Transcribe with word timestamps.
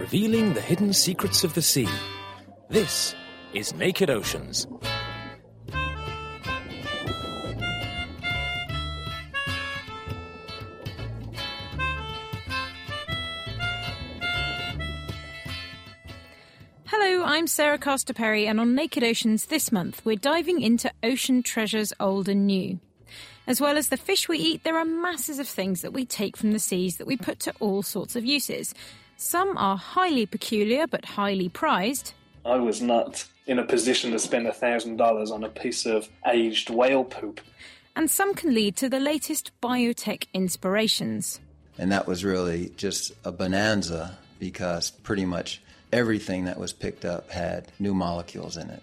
Revealing 0.00 0.54
the 0.54 0.62
hidden 0.62 0.94
secrets 0.94 1.44
of 1.44 1.52
the 1.52 1.60
sea. 1.60 1.86
This 2.70 3.14
is 3.52 3.74
Naked 3.74 4.08
Oceans. 4.08 4.66
Hello, 16.86 17.22
I'm 17.26 17.46
Sarah 17.46 17.76
Castor 17.76 18.14
Perry, 18.14 18.46
and 18.46 18.58
on 18.58 18.74
Naked 18.74 19.04
Oceans 19.04 19.46
this 19.46 19.70
month, 19.70 20.00
we're 20.06 20.16
diving 20.16 20.62
into 20.62 20.90
ocean 21.02 21.42
treasures 21.42 21.92
old 22.00 22.26
and 22.26 22.46
new. 22.46 22.80
As 23.46 23.60
well 23.60 23.76
as 23.76 23.88
the 23.88 23.98
fish 23.98 24.30
we 24.30 24.38
eat, 24.38 24.64
there 24.64 24.78
are 24.78 24.84
masses 24.86 25.38
of 25.38 25.46
things 25.46 25.82
that 25.82 25.92
we 25.92 26.06
take 26.06 26.38
from 26.38 26.52
the 26.52 26.58
seas 26.58 26.96
that 26.96 27.06
we 27.06 27.18
put 27.18 27.38
to 27.40 27.52
all 27.60 27.82
sorts 27.82 28.16
of 28.16 28.24
uses. 28.24 28.72
Some 29.22 29.58
are 29.58 29.76
highly 29.76 30.24
peculiar 30.24 30.86
but 30.86 31.04
highly 31.04 31.50
prized. 31.50 32.14
I 32.42 32.56
was 32.56 32.80
not 32.80 33.26
in 33.46 33.58
a 33.58 33.64
position 33.66 34.12
to 34.12 34.18
spend 34.18 34.46
a 34.46 34.52
thousand 34.52 34.96
dollars 34.96 35.30
on 35.30 35.44
a 35.44 35.48
piece 35.50 35.84
of 35.84 36.08
aged 36.26 36.70
whale 36.70 37.04
poop. 37.04 37.42
And 37.94 38.10
some 38.10 38.32
can 38.32 38.54
lead 38.54 38.76
to 38.76 38.88
the 38.88 38.98
latest 38.98 39.52
biotech 39.62 40.24
inspirations. 40.32 41.38
And 41.76 41.92
that 41.92 42.06
was 42.06 42.24
really 42.24 42.72
just 42.78 43.12
a 43.22 43.30
bonanza 43.30 44.16
because 44.38 44.90
pretty 44.90 45.26
much 45.26 45.60
everything 45.92 46.46
that 46.46 46.58
was 46.58 46.72
picked 46.72 47.04
up 47.04 47.28
had 47.28 47.70
new 47.78 47.92
molecules 47.92 48.56
in 48.56 48.70
it. 48.70 48.82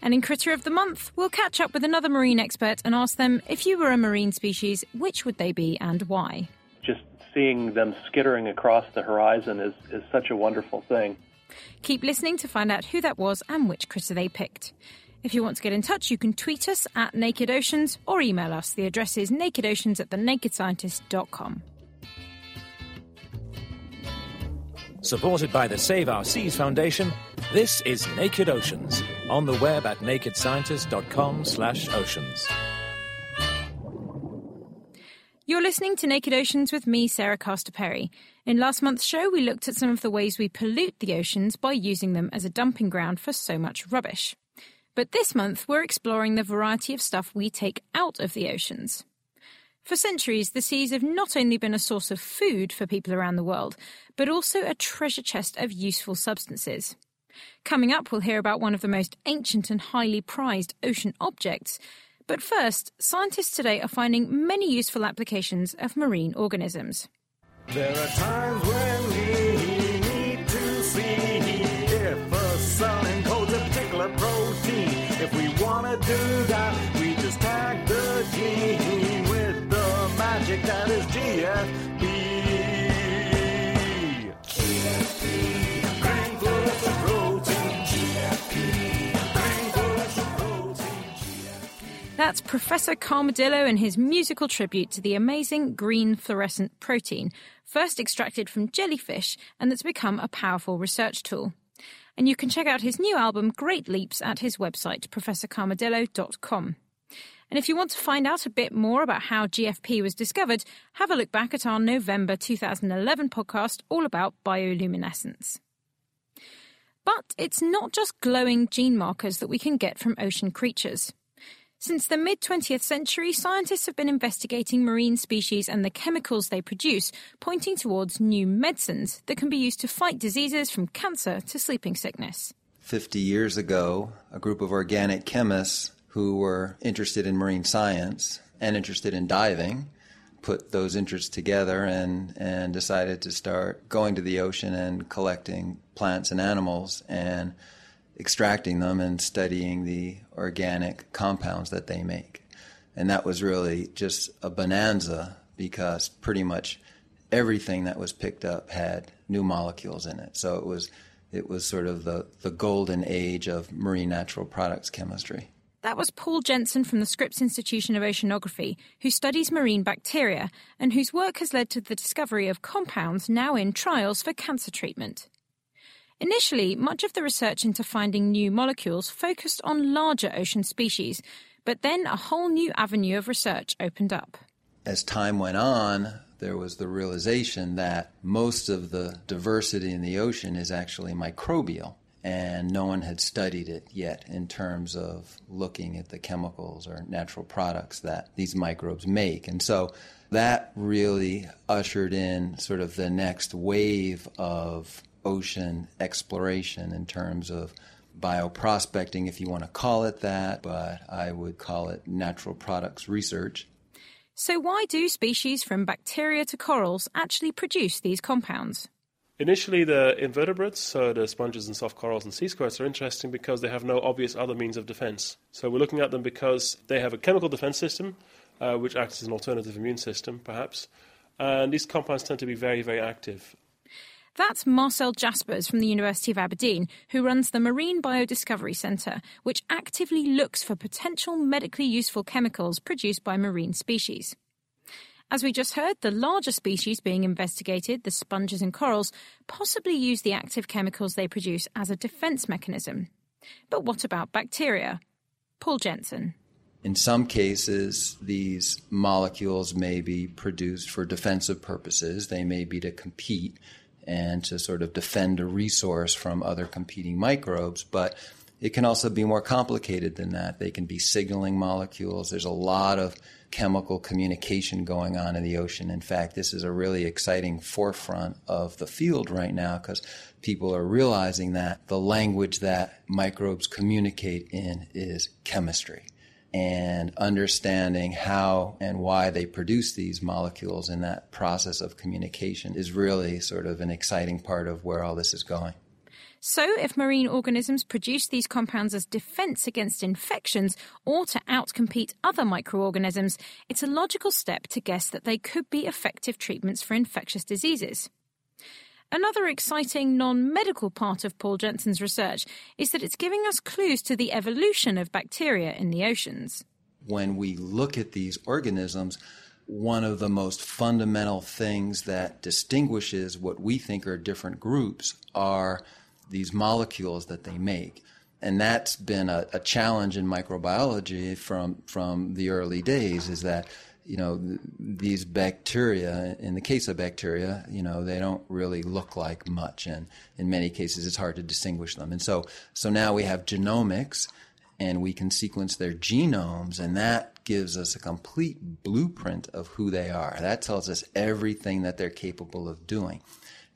And 0.00 0.14
in 0.14 0.20
Critter 0.20 0.52
of 0.52 0.62
the 0.62 0.70
Month, 0.70 1.10
we'll 1.16 1.30
catch 1.30 1.60
up 1.60 1.74
with 1.74 1.82
another 1.82 2.08
marine 2.08 2.38
expert 2.38 2.80
and 2.84 2.94
ask 2.94 3.16
them 3.16 3.42
if 3.48 3.66
you 3.66 3.76
were 3.76 3.90
a 3.90 3.96
marine 3.96 4.30
species, 4.30 4.84
which 4.96 5.24
would 5.24 5.38
they 5.38 5.50
be 5.50 5.76
and 5.80 6.02
why? 6.02 6.48
Just 6.84 7.00
seeing 7.34 7.74
them 7.74 7.94
skittering 8.06 8.48
across 8.48 8.86
the 8.94 9.02
horizon 9.02 9.60
is, 9.60 9.74
is 9.90 10.02
such 10.10 10.30
a 10.30 10.36
wonderful 10.36 10.82
thing. 10.88 11.18
Keep 11.82 12.02
listening 12.02 12.38
to 12.38 12.48
find 12.48 12.72
out 12.72 12.86
who 12.86 13.00
that 13.00 13.16
was 13.18 13.42
and 13.48 13.68
which 13.68 13.88
critter 13.88 14.14
they 14.14 14.28
picked. 14.28 14.72
If 15.22 15.34
you 15.34 15.42
want 15.42 15.56
to 15.56 15.62
get 15.62 15.72
in 15.72 15.82
touch, 15.82 16.10
you 16.10 16.18
can 16.18 16.34
tweet 16.34 16.68
us 16.68 16.86
at 16.94 17.14
Naked 17.14 17.50
Oceans 17.50 17.98
or 18.06 18.20
email 18.20 18.52
us. 18.52 18.74
The 18.74 18.86
address 18.86 19.16
is 19.16 19.30
nakedoceans 19.30 20.00
at 20.00 20.10
thenakedscientist.com. 20.10 21.62
Supported 25.00 25.52
by 25.52 25.68
the 25.68 25.76
Save 25.76 26.08
Our 26.08 26.24
Seas 26.24 26.56
Foundation, 26.56 27.12
this 27.52 27.82
is 27.82 28.06
Naked 28.16 28.48
Oceans 28.48 29.02
on 29.28 29.44
the 29.44 29.52
web 29.54 29.84
at 29.86 29.98
nakedscientist.com/oceans. 29.98 32.73
You're 35.46 35.60
listening 35.60 35.94
to 35.96 36.06
Naked 36.06 36.32
Oceans 36.32 36.72
with 36.72 36.86
me, 36.86 37.06
Sarah 37.06 37.36
Castor 37.36 37.70
Perry. 37.70 38.10
In 38.46 38.56
last 38.56 38.80
month's 38.80 39.04
show, 39.04 39.28
we 39.28 39.42
looked 39.42 39.68
at 39.68 39.74
some 39.74 39.90
of 39.90 40.00
the 40.00 40.08
ways 40.08 40.38
we 40.38 40.48
pollute 40.48 40.94
the 41.00 41.12
oceans 41.12 41.56
by 41.56 41.72
using 41.72 42.14
them 42.14 42.30
as 42.32 42.46
a 42.46 42.50
dumping 42.50 42.88
ground 42.88 43.20
for 43.20 43.34
so 43.34 43.58
much 43.58 43.86
rubbish. 43.88 44.34
But 44.94 45.12
this 45.12 45.34
month, 45.34 45.68
we're 45.68 45.82
exploring 45.82 46.36
the 46.36 46.42
variety 46.42 46.94
of 46.94 47.02
stuff 47.02 47.34
we 47.34 47.50
take 47.50 47.82
out 47.94 48.20
of 48.20 48.32
the 48.32 48.48
oceans. 48.48 49.04
For 49.84 49.96
centuries, 49.96 50.52
the 50.52 50.62
seas 50.62 50.92
have 50.92 51.02
not 51.02 51.36
only 51.36 51.58
been 51.58 51.74
a 51.74 51.78
source 51.78 52.10
of 52.10 52.20
food 52.20 52.72
for 52.72 52.86
people 52.86 53.12
around 53.12 53.36
the 53.36 53.44
world, 53.44 53.76
but 54.16 54.30
also 54.30 54.62
a 54.62 54.74
treasure 54.74 55.20
chest 55.20 55.58
of 55.58 55.70
useful 55.70 56.14
substances. 56.14 56.96
Coming 57.66 57.92
up, 57.92 58.10
we'll 58.10 58.22
hear 58.22 58.38
about 58.38 58.62
one 58.62 58.74
of 58.74 58.80
the 58.80 58.88
most 58.88 59.18
ancient 59.26 59.68
and 59.68 59.82
highly 59.82 60.22
prized 60.22 60.74
ocean 60.82 61.12
objects. 61.20 61.78
But 62.26 62.42
first, 62.42 62.92
scientists 62.98 63.54
today 63.54 63.80
are 63.82 63.88
finding 63.88 64.46
many 64.46 64.70
useful 64.72 65.04
applications 65.04 65.74
of 65.78 65.96
marine 65.96 66.34
organisms. 66.34 67.08
There 67.68 67.90
are 67.90 68.06
times 68.08 68.64
when 68.64 69.03
That's 92.16 92.40
Professor 92.40 92.94
Carmadillo 92.94 93.66
and 93.66 93.76
his 93.76 93.98
musical 93.98 94.46
tribute 94.46 94.92
to 94.92 95.00
the 95.00 95.16
amazing 95.16 95.74
green 95.74 96.14
fluorescent 96.14 96.78
protein, 96.78 97.32
first 97.64 97.98
extracted 97.98 98.48
from 98.48 98.70
jellyfish 98.70 99.36
and 99.58 99.68
that's 99.68 99.82
become 99.82 100.20
a 100.20 100.28
powerful 100.28 100.78
research 100.78 101.24
tool. 101.24 101.52
And 102.16 102.28
you 102.28 102.36
can 102.36 102.48
check 102.48 102.68
out 102.68 102.82
his 102.82 103.00
new 103.00 103.16
album, 103.16 103.50
Great 103.50 103.88
Leaps, 103.88 104.22
at 104.22 104.38
his 104.38 104.58
website, 104.58 105.08
professorcarmadillo.com. 105.08 106.76
And 107.50 107.58
if 107.58 107.68
you 107.68 107.74
want 107.76 107.90
to 107.90 107.98
find 107.98 108.28
out 108.28 108.46
a 108.46 108.50
bit 108.50 108.72
more 108.72 109.02
about 109.02 109.22
how 109.22 109.48
GFP 109.48 110.00
was 110.00 110.14
discovered, 110.14 110.64
have 110.94 111.10
a 111.10 111.16
look 111.16 111.32
back 111.32 111.52
at 111.52 111.66
our 111.66 111.80
November 111.80 112.36
2011 112.36 113.28
podcast 113.28 113.82
all 113.88 114.06
about 114.06 114.34
bioluminescence. 114.46 115.58
But 117.04 117.34
it's 117.36 117.60
not 117.60 117.92
just 117.92 118.20
glowing 118.20 118.68
gene 118.68 118.96
markers 118.96 119.38
that 119.38 119.48
we 119.48 119.58
can 119.58 119.76
get 119.76 119.98
from 119.98 120.14
ocean 120.16 120.52
creatures. 120.52 121.12
Since 121.86 122.06
the 122.06 122.16
mid 122.16 122.40
20th 122.40 122.80
century, 122.80 123.34
scientists 123.34 123.84
have 123.84 123.94
been 123.94 124.08
investigating 124.08 124.86
marine 124.86 125.18
species 125.18 125.68
and 125.68 125.84
the 125.84 125.90
chemicals 125.90 126.48
they 126.48 126.62
produce, 126.62 127.12
pointing 127.40 127.76
towards 127.76 128.18
new 128.18 128.46
medicines 128.46 129.20
that 129.26 129.36
can 129.36 129.50
be 129.50 129.58
used 129.58 129.80
to 129.80 129.86
fight 129.86 130.18
diseases 130.18 130.70
from 130.70 130.86
cancer 130.86 131.42
to 131.42 131.58
sleeping 131.58 131.94
sickness. 131.94 132.54
50 132.80 133.18
years 133.18 133.58
ago, 133.58 134.14
a 134.32 134.38
group 134.38 134.62
of 134.62 134.72
organic 134.72 135.26
chemists 135.26 135.92
who 136.08 136.38
were 136.38 136.78
interested 136.80 137.26
in 137.26 137.36
marine 137.36 137.64
science 137.64 138.40
and 138.62 138.78
interested 138.78 139.12
in 139.12 139.26
diving 139.26 139.90
put 140.40 140.72
those 140.72 140.96
interests 140.96 141.28
together 141.28 141.84
and, 141.84 142.32
and 142.38 142.72
decided 142.72 143.20
to 143.20 143.30
start 143.30 143.90
going 143.90 144.14
to 144.14 144.22
the 144.22 144.40
ocean 144.40 144.72
and 144.72 145.10
collecting 145.10 145.76
plants 145.94 146.30
and 146.30 146.40
animals 146.40 147.02
and 147.10 147.52
extracting 148.18 148.80
them 148.80 149.00
and 149.00 149.20
studying 149.20 149.84
the 149.84 150.18
organic 150.36 151.12
compounds 151.12 151.70
that 151.70 151.86
they 151.86 152.02
make. 152.02 152.42
And 152.96 153.10
that 153.10 153.24
was 153.24 153.42
really 153.42 153.88
just 153.94 154.30
a 154.42 154.50
bonanza 154.50 155.36
because 155.56 156.08
pretty 156.08 156.44
much 156.44 156.80
everything 157.32 157.84
that 157.84 157.98
was 157.98 158.12
picked 158.12 158.44
up 158.44 158.70
had 158.70 159.10
new 159.28 159.42
molecules 159.42 160.06
in 160.06 160.20
it. 160.20 160.36
So 160.36 160.56
it 160.56 160.66
was 160.66 160.90
it 161.32 161.48
was 161.48 161.66
sort 161.66 161.88
of 161.88 162.04
the, 162.04 162.26
the 162.42 162.50
golden 162.50 163.04
age 163.04 163.48
of 163.48 163.72
marine 163.72 164.08
natural 164.08 164.46
products 164.46 164.88
chemistry. 164.88 165.50
That 165.82 165.96
was 165.96 166.10
Paul 166.10 166.40
Jensen 166.40 166.84
from 166.84 167.00
the 167.00 167.06
Scripps 167.06 167.42
Institution 167.42 167.96
of 167.96 168.02
Oceanography, 168.02 168.76
who 169.00 169.10
studies 169.10 169.50
marine 169.50 169.82
bacteria 169.82 170.48
and 170.78 170.92
whose 170.92 171.12
work 171.12 171.38
has 171.38 171.52
led 171.52 171.70
to 171.70 171.80
the 171.80 171.96
discovery 171.96 172.48
of 172.48 172.62
compounds 172.62 173.28
now 173.28 173.56
in 173.56 173.72
trials 173.72 174.22
for 174.22 174.32
cancer 174.32 174.70
treatment. 174.70 175.28
Initially, 176.20 176.76
much 176.76 177.02
of 177.02 177.12
the 177.12 177.22
research 177.22 177.64
into 177.64 177.82
finding 177.82 178.30
new 178.30 178.50
molecules 178.50 179.10
focused 179.10 179.60
on 179.64 179.92
larger 179.92 180.32
ocean 180.34 180.62
species, 180.62 181.20
but 181.64 181.82
then 181.82 182.06
a 182.06 182.16
whole 182.16 182.48
new 182.48 182.72
avenue 182.76 183.18
of 183.18 183.28
research 183.28 183.74
opened 183.80 184.12
up. 184.12 184.38
As 184.86 185.02
time 185.02 185.38
went 185.38 185.56
on, 185.56 186.20
there 186.38 186.56
was 186.56 186.76
the 186.76 186.88
realization 186.88 187.76
that 187.76 188.12
most 188.22 188.68
of 188.68 188.90
the 188.90 189.18
diversity 189.26 189.90
in 189.90 190.02
the 190.02 190.18
ocean 190.18 190.56
is 190.56 190.70
actually 190.70 191.14
microbial, 191.14 191.96
and 192.22 192.70
no 192.70 192.86
one 192.86 193.02
had 193.02 193.20
studied 193.20 193.68
it 193.68 193.88
yet 193.90 194.24
in 194.28 194.46
terms 194.46 194.94
of 194.94 195.36
looking 195.48 195.96
at 195.96 196.10
the 196.10 196.18
chemicals 196.18 196.86
or 196.86 197.04
natural 197.08 197.44
products 197.44 198.00
that 198.00 198.28
these 198.36 198.54
microbes 198.54 199.06
make. 199.06 199.48
And 199.48 199.60
so 199.60 199.92
that 200.30 200.72
really 200.76 201.48
ushered 201.68 202.14
in 202.14 202.58
sort 202.58 202.80
of 202.80 202.96
the 202.96 203.10
next 203.10 203.54
wave 203.54 204.28
of 204.38 205.02
ocean 205.24 205.88
exploration 206.00 206.92
in 206.92 207.06
terms 207.06 207.50
of 207.50 207.72
bioprospecting, 208.18 209.28
if 209.28 209.40
you 209.40 209.48
want 209.48 209.62
to 209.62 209.68
call 209.68 210.04
it 210.04 210.20
that, 210.20 210.62
but 210.62 211.00
I 211.10 211.32
would 211.32 211.58
call 211.58 211.88
it 211.88 212.06
natural 212.06 212.54
products 212.54 213.08
research. 213.08 213.68
So, 214.34 214.58
why 214.58 214.84
do 214.88 215.08
species 215.08 215.62
from 215.62 215.84
bacteria 215.84 216.44
to 216.46 216.56
corals 216.56 217.08
actually 217.14 217.52
produce 217.52 218.00
these 218.00 218.20
compounds? 218.20 218.88
Initially, 219.38 219.82
the 219.82 220.16
invertebrates, 220.22 220.80
so 220.80 221.12
the 221.12 221.26
sponges 221.26 221.66
and 221.66 221.76
soft 221.76 221.96
corals 221.96 222.24
and 222.24 222.32
sea 222.32 222.46
squirts, 222.46 222.80
are 222.80 222.86
interesting 222.86 223.32
because 223.32 223.60
they 223.60 223.68
have 223.68 223.84
no 223.84 223.98
obvious 224.00 224.36
other 224.36 224.54
means 224.54 224.76
of 224.76 224.86
defense. 224.86 225.36
So 225.50 225.68
we're 225.68 225.78
looking 225.78 226.00
at 226.00 226.12
them 226.12 226.22
because 226.22 226.76
they 226.86 227.00
have 227.00 227.12
a 227.12 227.18
chemical 227.18 227.48
defense 227.48 227.76
system, 227.76 228.16
uh, 228.60 228.76
which 228.76 228.94
acts 228.94 229.22
as 229.22 229.26
an 229.26 229.32
alternative 229.32 229.76
immune 229.76 229.98
system, 229.98 230.40
perhaps. 230.42 230.86
And 231.38 231.72
these 231.72 231.84
compounds 231.84 232.22
tend 232.22 232.38
to 232.40 232.46
be 232.46 232.54
very, 232.54 232.82
very 232.82 233.00
active. 233.00 233.56
That's 234.36 234.66
Marcel 234.66 235.12
Jaspars 235.12 235.70
from 235.70 235.78
the 235.78 235.86
University 235.86 236.32
of 236.32 236.38
Aberdeen, 236.38 236.88
who 237.10 237.22
runs 237.22 237.50
the 237.50 237.60
Marine 237.60 238.02
Biodiscovery 238.02 238.74
Centre, 238.74 239.22
which 239.44 239.62
actively 239.70 240.24
looks 240.24 240.60
for 240.60 240.74
potential 240.74 241.36
medically 241.36 241.84
useful 241.84 242.24
chemicals 242.24 242.80
produced 242.80 243.22
by 243.22 243.36
marine 243.36 243.72
species. 243.74 244.34
As 245.30 245.44
we 245.44 245.52
just 245.52 245.74
heard, 245.74 245.96
the 246.00 246.10
larger 246.10 246.50
species 246.50 246.98
being 246.98 247.22
investigated, 247.22 248.02
the 248.02 248.10
sponges 248.10 248.60
and 248.60 248.72
corals, 248.72 249.12
possibly 249.46 249.94
use 249.94 250.22
the 250.22 250.32
active 250.32 250.66
chemicals 250.66 251.14
they 251.14 251.28
produce 251.28 251.68
as 251.76 251.88
a 251.88 251.96
defence 251.96 252.48
mechanism. 252.48 253.08
But 253.70 253.84
what 253.84 254.02
about 254.02 254.32
bacteria? 254.32 254.98
Paul 255.60 255.78
Jensen. 255.78 256.34
In 256.82 256.96
some 256.96 257.26
cases, 257.26 258.18
these 258.20 258.82
molecules 258.90 259.74
may 259.74 260.00
be 260.00 260.26
produced 260.26 260.90
for 260.90 261.04
defensive 261.04 261.62
purposes. 261.62 262.28
They 262.28 262.44
may 262.44 262.64
be 262.64 262.80
to 262.80 262.90
compete 262.90 263.58
and 264.06 264.44
to 264.44 264.58
sort 264.58 264.82
of 264.82 264.92
defend 264.92 265.40
a 265.40 265.46
resource 265.46 266.14
from 266.14 266.42
other 266.42 266.66
competing 266.66 267.18
microbes. 267.18 267.84
But 267.84 268.16
it 268.60 268.70
can 268.70 268.84
also 268.84 269.10
be 269.10 269.24
more 269.24 269.42
complicated 269.42 270.16
than 270.16 270.30
that. 270.30 270.58
They 270.58 270.70
can 270.70 270.86
be 270.86 270.98
signaling 270.98 271.58
molecules. 271.58 272.30
There's 272.30 272.44
a 272.44 272.50
lot 272.50 272.98
of 272.98 273.16
chemical 273.50 274.00
communication 274.00 274.84
going 274.84 275.16
on 275.16 275.36
in 275.36 275.42
the 275.42 275.58
ocean. 275.58 275.90
In 275.90 276.00
fact, 276.00 276.34
this 276.34 276.52
is 276.52 276.64
a 276.64 276.72
really 276.72 277.04
exciting 277.04 277.60
forefront 277.60 278.36
of 278.48 278.76
the 278.78 278.86
field 278.86 279.30
right 279.30 279.54
now 279.54 279.78
because 279.78 280.02
people 280.42 280.74
are 280.74 280.84
realizing 280.84 281.52
that 281.52 281.86
the 281.88 281.98
language 281.98 282.60
that 282.60 283.00
microbes 283.06 283.66
communicate 283.66 284.48
in 284.50 284.86
is 284.92 285.28
chemistry 285.44 286.06
and 286.54 287.12
understanding 287.16 288.12
how 288.12 288.76
and 288.80 289.00
why 289.00 289.28
they 289.28 289.44
produce 289.44 289.94
these 289.94 290.22
molecules 290.22 290.88
in 290.88 291.00
that 291.00 291.32
process 291.32 291.80
of 291.80 291.96
communication 291.96 292.76
is 292.76 292.92
really 292.92 293.40
sort 293.40 293.66
of 293.66 293.80
an 293.80 293.90
exciting 293.90 294.38
part 294.38 294.68
of 294.68 294.84
where 294.84 295.02
all 295.02 295.16
this 295.16 295.34
is 295.34 295.42
going. 295.42 295.74
So, 296.38 296.78
if 296.78 296.96
marine 296.96 297.26
organisms 297.26 297.82
produce 297.82 298.28
these 298.28 298.46
compounds 298.46 298.94
as 298.94 299.04
defense 299.04 299.66
against 299.66 300.02
infections 300.02 300.76
or 301.04 301.26
to 301.26 301.40
outcompete 301.48 302.14
other 302.22 302.44
microorganisms, 302.44 303.36
it's 303.68 303.82
a 303.82 303.88
logical 303.88 304.30
step 304.30 304.68
to 304.68 304.80
guess 304.80 305.10
that 305.10 305.24
they 305.24 305.38
could 305.38 305.68
be 305.70 305.86
effective 305.86 306.38
treatments 306.38 306.82
for 306.82 306.94
infectious 306.94 307.44
diseases. 307.44 308.10
Another 309.14 309.46
exciting 309.46 310.16
non 310.16 310.52
medical 310.52 310.90
part 310.90 311.24
of 311.24 311.38
Paul 311.38 311.56
Jensen's 311.56 312.00
research 312.00 312.46
is 312.76 312.90
that 312.90 313.00
it's 313.00 313.14
giving 313.14 313.44
us 313.46 313.60
clues 313.60 314.02
to 314.02 314.16
the 314.16 314.32
evolution 314.32 314.98
of 314.98 315.12
bacteria 315.12 315.72
in 315.72 315.90
the 315.90 316.04
oceans. 316.04 316.64
When 317.06 317.36
we 317.36 317.56
look 317.56 317.96
at 317.96 318.10
these 318.10 318.38
organisms, 318.44 319.18
one 319.66 320.02
of 320.02 320.18
the 320.18 320.28
most 320.28 320.60
fundamental 320.60 321.40
things 321.40 322.02
that 322.02 322.42
distinguishes 322.42 323.38
what 323.38 323.60
we 323.60 323.78
think 323.78 324.04
are 324.04 324.18
different 324.18 324.58
groups 324.58 325.14
are 325.32 325.82
these 326.28 326.52
molecules 326.52 327.26
that 327.26 327.44
they 327.44 327.56
make. 327.56 328.02
And 328.42 328.60
that's 328.60 328.96
been 328.96 329.28
a, 329.28 329.46
a 329.52 329.60
challenge 329.60 330.16
in 330.16 330.26
microbiology 330.26 331.38
from, 331.38 331.84
from 331.86 332.34
the 332.34 332.50
early 332.50 332.82
days 332.82 333.28
is 333.28 333.42
that 333.42 333.68
you 334.06 334.16
know, 334.16 334.58
these 334.78 335.24
bacteria, 335.24 336.36
in 336.38 336.54
the 336.54 336.60
case 336.60 336.88
of 336.88 336.96
bacteria, 336.96 337.64
you 337.70 337.82
know, 337.82 338.04
they 338.04 338.18
don't 338.18 338.42
really 338.48 338.82
look 338.82 339.16
like 339.16 339.48
much. 339.48 339.86
And 339.86 340.06
in 340.36 340.50
many 340.50 340.68
cases, 340.70 341.06
it's 341.06 341.16
hard 341.16 341.36
to 341.36 341.42
distinguish 341.42 341.94
them. 341.94 342.12
And 342.12 342.20
so, 342.20 342.44
so 342.74 342.90
now 342.90 343.14
we 343.14 343.22
have 343.22 343.46
genomics 343.46 344.28
and 344.78 345.00
we 345.00 345.12
can 345.12 345.30
sequence 345.30 345.76
their 345.76 345.92
genomes 345.92 346.80
and 346.80 346.96
that 346.96 347.44
gives 347.44 347.76
us 347.76 347.94
a 347.94 348.00
complete 348.00 348.82
blueprint 348.82 349.48
of 349.48 349.68
who 349.68 349.90
they 349.90 350.10
are. 350.10 350.36
That 350.40 350.62
tells 350.62 350.88
us 350.88 351.04
everything 351.14 351.82
that 351.82 351.96
they're 351.96 352.10
capable 352.10 352.68
of 352.68 352.86
doing. 352.86 353.22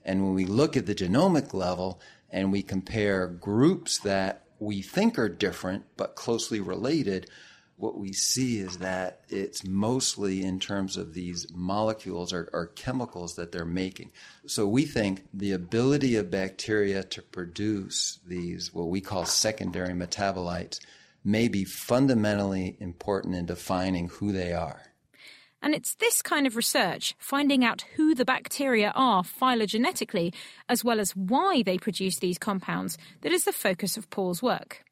And 0.05 0.25
when 0.25 0.35
we 0.35 0.45
look 0.45 0.77
at 0.77 0.87
the 0.87 0.95
genomic 0.95 1.55
level 1.55 2.01
and 2.31 2.51
we 2.51 2.63
compare 2.63 3.27
groups 3.27 3.99
that 4.01 4.45
we 4.59 4.83
think 4.83 5.19
are 5.19 5.29
different 5.29 5.85
but 5.97 6.17
closely 6.17 6.61
related, 6.61 7.31
what 7.79 7.97
we 7.97 8.13
see 8.13 8.59
is 8.59 8.79
that 8.79 9.21
it's 9.29 9.65
mostly 9.65 10.43
in 10.43 10.59
terms 10.59 10.97
of 10.97 11.15
these 11.15 11.47
molecules 11.55 12.33
or, 12.33 12.51
or, 12.53 12.67
chemicals 12.67 13.37
that 13.37 13.53
they're 13.53 13.65
making. 13.65 14.11
So 14.47 14.67
we 14.67 14.85
think 14.85 15.27
the 15.33 15.53
ability 15.53 16.17
of 16.17 16.31
bacteria 16.31 17.05
to 17.05 17.23
produce 17.23 18.19
these, 18.27 18.75
what 18.75 18.89
we 18.89 19.01
call 19.01 19.25
secondary 19.25 19.95
metabolites, 19.95 20.81
may 21.25 21.47
be 21.47 21.65
fundamentally 21.65 22.77
important 22.81 23.37
in 23.37 23.47
defining 23.47 24.09
who 24.09 24.33
they 24.33 24.53
are. 24.53 24.83
And 25.63 25.75
it's 25.75 25.95
this 25.97 26.21
kind 26.23 26.47
of 26.47 26.57
research, 26.57 27.15
finding 27.19 27.65
out 27.65 27.85
who 27.97 28.15
the 28.15 28.25
bacteria 28.25 28.93
are 28.95 29.23
phylogenetically, 29.23 30.35
as 30.69 30.85
well 30.85 31.01
as 31.01 31.17
why 31.17 31.63
they 31.63 31.79
produce 31.79 32.19
these 32.19 32.39
compounds, 32.39 32.99
that 33.23 33.33
is 33.33 33.45
the 33.45 33.53
focus 33.53 33.97
of 33.97 34.11
Paul's 34.11 34.43
work. 34.43 34.85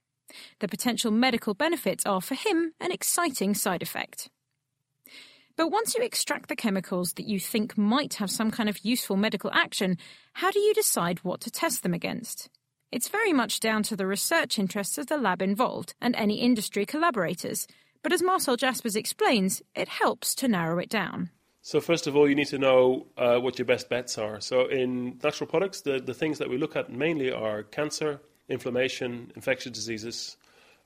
The 0.61 0.69
potential 0.69 1.11
medical 1.11 1.55
benefits 1.55 2.07
are, 2.07 2.21
for 2.21 2.35
him, 2.35 2.73
an 2.81 2.93
exciting 2.93 3.55
side 3.55 3.83
effect. 3.83 4.29
But 5.57 5.69
once 5.69 5.95
you 5.95 6.03
extract 6.03 6.49
the 6.49 6.57
chemicals 6.57 7.15
that 7.15 7.27
you 7.27 7.41
think 7.41 7.79
might 7.79 8.15
have 8.15 8.31
some 8.31 8.51
kind 8.51 8.69
of 8.69 8.85
useful 8.85 9.17
medical 9.17 9.51
action, 9.53 9.97
how 10.35 10.51
do 10.51 10.59
you 10.59 10.75
decide 10.75 11.21
what 11.21 11.41
to 11.43 11.51
test 11.51 11.83
them 11.83 11.95
against? 11.95 12.51
It's 12.93 13.09
very 13.09 13.33
much 13.33 13.61
down 13.61 13.83
to 13.85 13.97
the 13.97 14.07
research 14.07 14.59
interests 14.59 14.99
of 14.99 15.07
the 15.07 15.17
lab 15.17 15.43
involved 15.43 15.95
and 16.01 16.15
any 16.15 16.41
industry 16.41 16.85
collaborators. 16.85 17.67
But 18.03 18.13
as 18.13 18.23
Marcel 18.23 18.57
Jaspars 18.57 18.97
explains, 18.97 19.63
it 19.75 19.89
helps 19.89 20.35
to 20.37 20.49
narrow 20.49 20.79
it 20.79 20.91
down. 20.91 21.31
So, 21.63 21.81
first 21.81 22.07
of 22.07 22.15
all, 22.15 22.29
you 22.29 22.37
need 22.37 22.47
to 22.49 22.59
know 22.59 23.09
uh, 23.17 23.39
what 23.39 23.59
your 23.59 23.67
best 23.67 23.89
bets 23.89 24.19
are. 24.19 24.41
So, 24.41 24.67
in 24.67 25.19
natural 25.25 25.49
products, 25.49 25.81
the, 25.81 25.99
the 25.99 26.15
things 26.15 26.39
that 26.39 26.49
we 26.49 26.59
look 26.59 26.77
at 26.77 26.93
mainly 26.93 27.33
are 27.33 27.65
cancer, 27.65 28.21
inflammation, 28.49 29.33
infectious 29.35 29.73
diseases, 29.73 30.37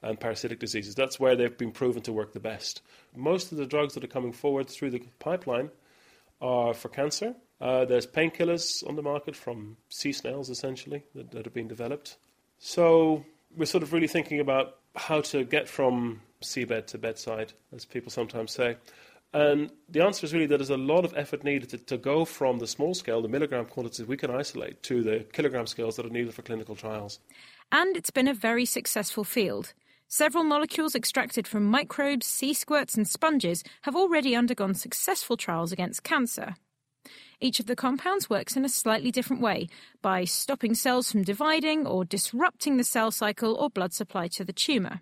and 0.02 0.18
parasitic 0.18 0.58
diseases. 0.58 0.94
That's 0.94 1.20
where 1.20 1.36
they've 1.36 1.56
been 1.56 1.72
proven 1.72 2.02
to 2.02 2.12
work 2.12 2.32
the 2.32 2.40
best. 2.40 2.82
Most 3.14 3.52
of 3.52 3.58
the 3.58 3.66
drugs 3.66 3.94
that 3.94 4.04
are 4.04 4.08
coming 4.08 4.32
forward 4.32 4.68
through 4.68 4.90
the 4.90 5.02
pipeline 5.18 5.70
are 6.40 6.72
for 6.72 6.88
cancer. 6.88 7.34
Uh, 7.60 7.84
there's 7.84 8.06
painkillers 8.06 8.86
on 8.88 8.96
the 8.96 9.02
market 9.02 9.36
from 9.36 9.76
sea 9.90 10.12
snails, 10.12 10.48
essentially, 10.48 11.04
that, 11.14 11.30
that 11.32 11.44
have 11.44 11.52
been 11.52 11.68
developed. 11.68 12.16
So 12.58 13.24
we're 13.54 13.66
sort 13.66 13.82
of 13.82 13.92
really 13.92 14.06
thinking 14.06 14.40
about 14.40 14.76
how 14.96 15.20
to 15.20 15.44
get 15.44 15.68
from 15.68 16.22
seabed 16.42 16.86
to 16.88 16.98
bedside, 16.98 17.52
as 17.74 17.84
people 17.84 18.10
sometimes 18.10 18.52
say. 18.52 18.76
And 19.32 19.70
the 19.88 20.02
answer 20.02 20.24
is 20.24 20.32
really 20.32 20.46
that 20.46 20.56
there's 20.56 20.70
a 20.70 20.76
lot 20.76 21.04
of 21.04 21.16
effort 21.16 21.44
needed 21.44 21.68
to, 21.70 21.78
to, 21.78 21.96
go 21.98 22.24
from 22.24 22.58
the 22.58 22.66
small 22.66 22.94
scale, 22.94 23.22
the 23.22 23.28
milligram 23.28 23.66
quantities 23.66 24.04
we 24.04 24.16
can 24.16 24.30
isolate, 24.30 24.82
to 24.84 25.02
the 25.04 25.24
kilogram 25.32 25.66
scales 25.66 25.96
that 25.96 26.06
are 26.06 26.10
needed 26.10 26.34
for 26.34 26.42
clinical 26.42 26.74
trials. 26.74 27.20
And 27.72 27.96
it's 27.96 28.10
been 28.10 28.28
a 28.28 28.34
very 28.34 28.64
successful 28.64 29.24
field. 29.24 29.74
Several 30.08 30.42
molecules 30.42 30.96
extracted 30.96 31.46
from 31.46 31.64
microbes, 31.64 32.26
sea 32.26 32.52
squirts, 32.52 32.96
and 32.96 33.06
sponges 33.06 33.62
have 33.82 33.94
already 33.94 34.34
undergone 34.34 34.74
successful 34.74 35.36
trials 35.36 35.70
against 35.70 36.02
cancer. 36.02 36.56
Each 37.40 37.60
of 37.60 37.66
the 37.66 37.76
compounds 37.76 38.28
works 38.28 38.56
in 38.56 38.64
a 38.64 38.68
slightly 38.68 39.12
different 39.12 39.40
way 39.40 39.68
by 40.02 40.24
stopping 40.24 40.74
cells 40.74 41.12
from 41.12 41.22
dividing 41.22 41.86
or 41.86 42.04
disrupting 42.04 42.76
the 42.76 42.84
cell 42.84 43.12
cycle 43.12 43.54
or 43.54 43.70
blood 43.70 43.92
supply 43.92 44.26
to 44.28 44.44
the 44.44 44.52
tumour. 44.52 45.00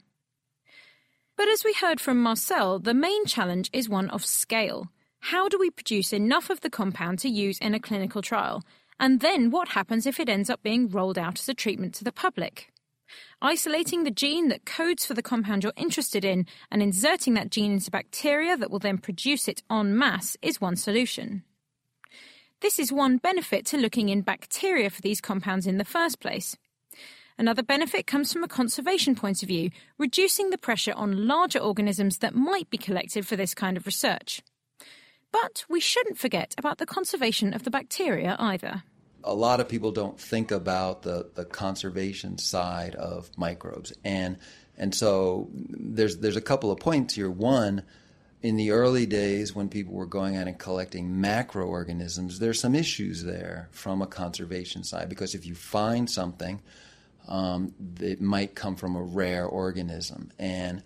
But 1.36 1.48
as 1.48 1.64
we 1.64 1.72
heard 1.72 2.00
from 2.00 2.22
Marcel, 2.22 2.78
the 2.78 2.94
main 2.94 3.24
challenge 3.24 3.70
is 3.72 3.88
one 3.88 4.10
of 4.10 4.26
scale. 4.26 4.88
How 5.20 5.48
do 5.48 5.58
we 5.58 5.70
produce 5.70 6.12
enough 6.12 6.50
of 6.50 6.60
the 6.60 6.70
compound 6.70 7.18
to 7.20 7.28
use 7.28 7.58
in 7.58 7.74
a 7.74 7.80
clinical 7.80 8.22
trial? 8.22 8.62
And 9.00 9.20
then 9.20 9.50
what 9.50 9.68
happens 9.68 10.06
if 10.06 10.18
it 10.18 10.28
ends 10.28 10.50
up 10.50 10.62
being 10.62 10.88
rolled 10.88 11.18
out 11.18 11.38
as 11.38 11.48
a 11.48 11.54
treatment 11.54 11.94
to 11.94 12.04
the 12.04 12.12
public? 12.12 12.72
Isolating 13.40 14.04
the 14.04 14.10
gene 14.10 14.48
that 14.48 14.66
codes 14.66 15.06
for 15.06 15.14
the 15.14 15.22
compound 15.22 15.62
you're 15.62 15.72
interested 15.76 16.24
in 16.24 16.46
and 16.70 16.82
inserting 16.82 17.34
that 17.34 17.50
gene 17.50 17.72
into 17.72 17.90
bacteria 17.90 18.56
that 18.56 18.70
will 18.70 18.80
then 18.80 18.98
produce 18.98 19.48
it 19.48 19.62
en 19.70 19.96
masse 19.96 20.36
is 20.42 20.60
one 20.60 20.76
solution. 20.76 21.44
This 22.60 22.78
is 22.80 22.92
one 22.92 23.18
benefit 23.18 23.64
to 23.66 23.78
looking 23.78 24.08
in 24.08 24.22
bacteria 24.22 24.90
for 24.90 25.00
these 25.00 25.20
compounds 25.20 25.66
in 25.66 25.78
the 25.78 25.84
first 25.84 26.18
place. 26.18 26.56
Another 27.38 27.62
benefit 27.62 28.04
comes 28.08 28.32
from 28.32 28.42
a 28.42 28.48
conservation 28.48 29.14
point 29.14 29.44
of 29.44 29.48
view, 29.48 29.70
reducing 29.96 30.50
the 30.50 30.58
pressure 30.58 30.92
on 30.92 31.28
larger 31.28 31.60
organisms 31.60 32.18
that 32.18 32.34
might 32.34 32.68
be 32.68 32.76
collected 32.76 33.24
for 33.24 33.36
this 33.36 33.54
kind 33.54 33.76
of 33.76 33.86
research. 33.86 34.42
But 35.32 35.64
we 35.68 35.80
shouldn't 35.80 36.18
forget 36.18 36.54
about 36.58 36.78
the 36.78 36.86
conservation 36.86 37.52
of 37.52 37.64
the 37.64 37.70
bacteria 37.70 38.36
either. 38.38 38.82
A 39.24 39.34
lot 39.34 39.60
of 39.60 39.68
people 39.68 39.92
don't 39.92 40.18
think 40.18 40.50
about 40.50 41.02
the, 41.02 41.30
the 41.34 41.44
conservation 41.44 42.38
side 42.38 42.94
of 42.94 43.30
microbes. 43.36 43.92
And 44.04 44.38
and 44.76 44.94
so 44.94 45.48
there's 45.52 46.18
there's 46.18 46.36
a 46.36 46.40
couple 46.40 46.70
of 46.70 46.78
points 46.78 47.14
here. 47.14 47.30
One, 47.30 47.82
in 48.42 48.56
the 48.56 48.70
early 48.70 49.06
days 49.06 49.54
when 49.54 49.68
people 49.68 49.94
were 49.94 50.06
going 50.06 50.36
out 50.36 50.46
and 50.46 50.58
collecting 50.58 51.10
macroorganisms, 51.10 52.38
there's 52.38 52.60
some 52.60 52.74
issues 52.74 53.24
there 53.24 53.68
from 53.72 54.00
a 54.00 54.06
conservation 54.06 54.84
side 54.84 55.08
because 55.08 55.34
if 55.34 55.44
you 55.44 55.56
find 55.56 56.08
something, 56.08 56.60
um, 57.26 57.74
it 58.00 58.20
might 58.20 58.54
come 58.54 58.76
from 58.76 58.94
a 58.94 59.02
rare 59.02 59.44
organism. 59.44 60.30
And 60.38 60.82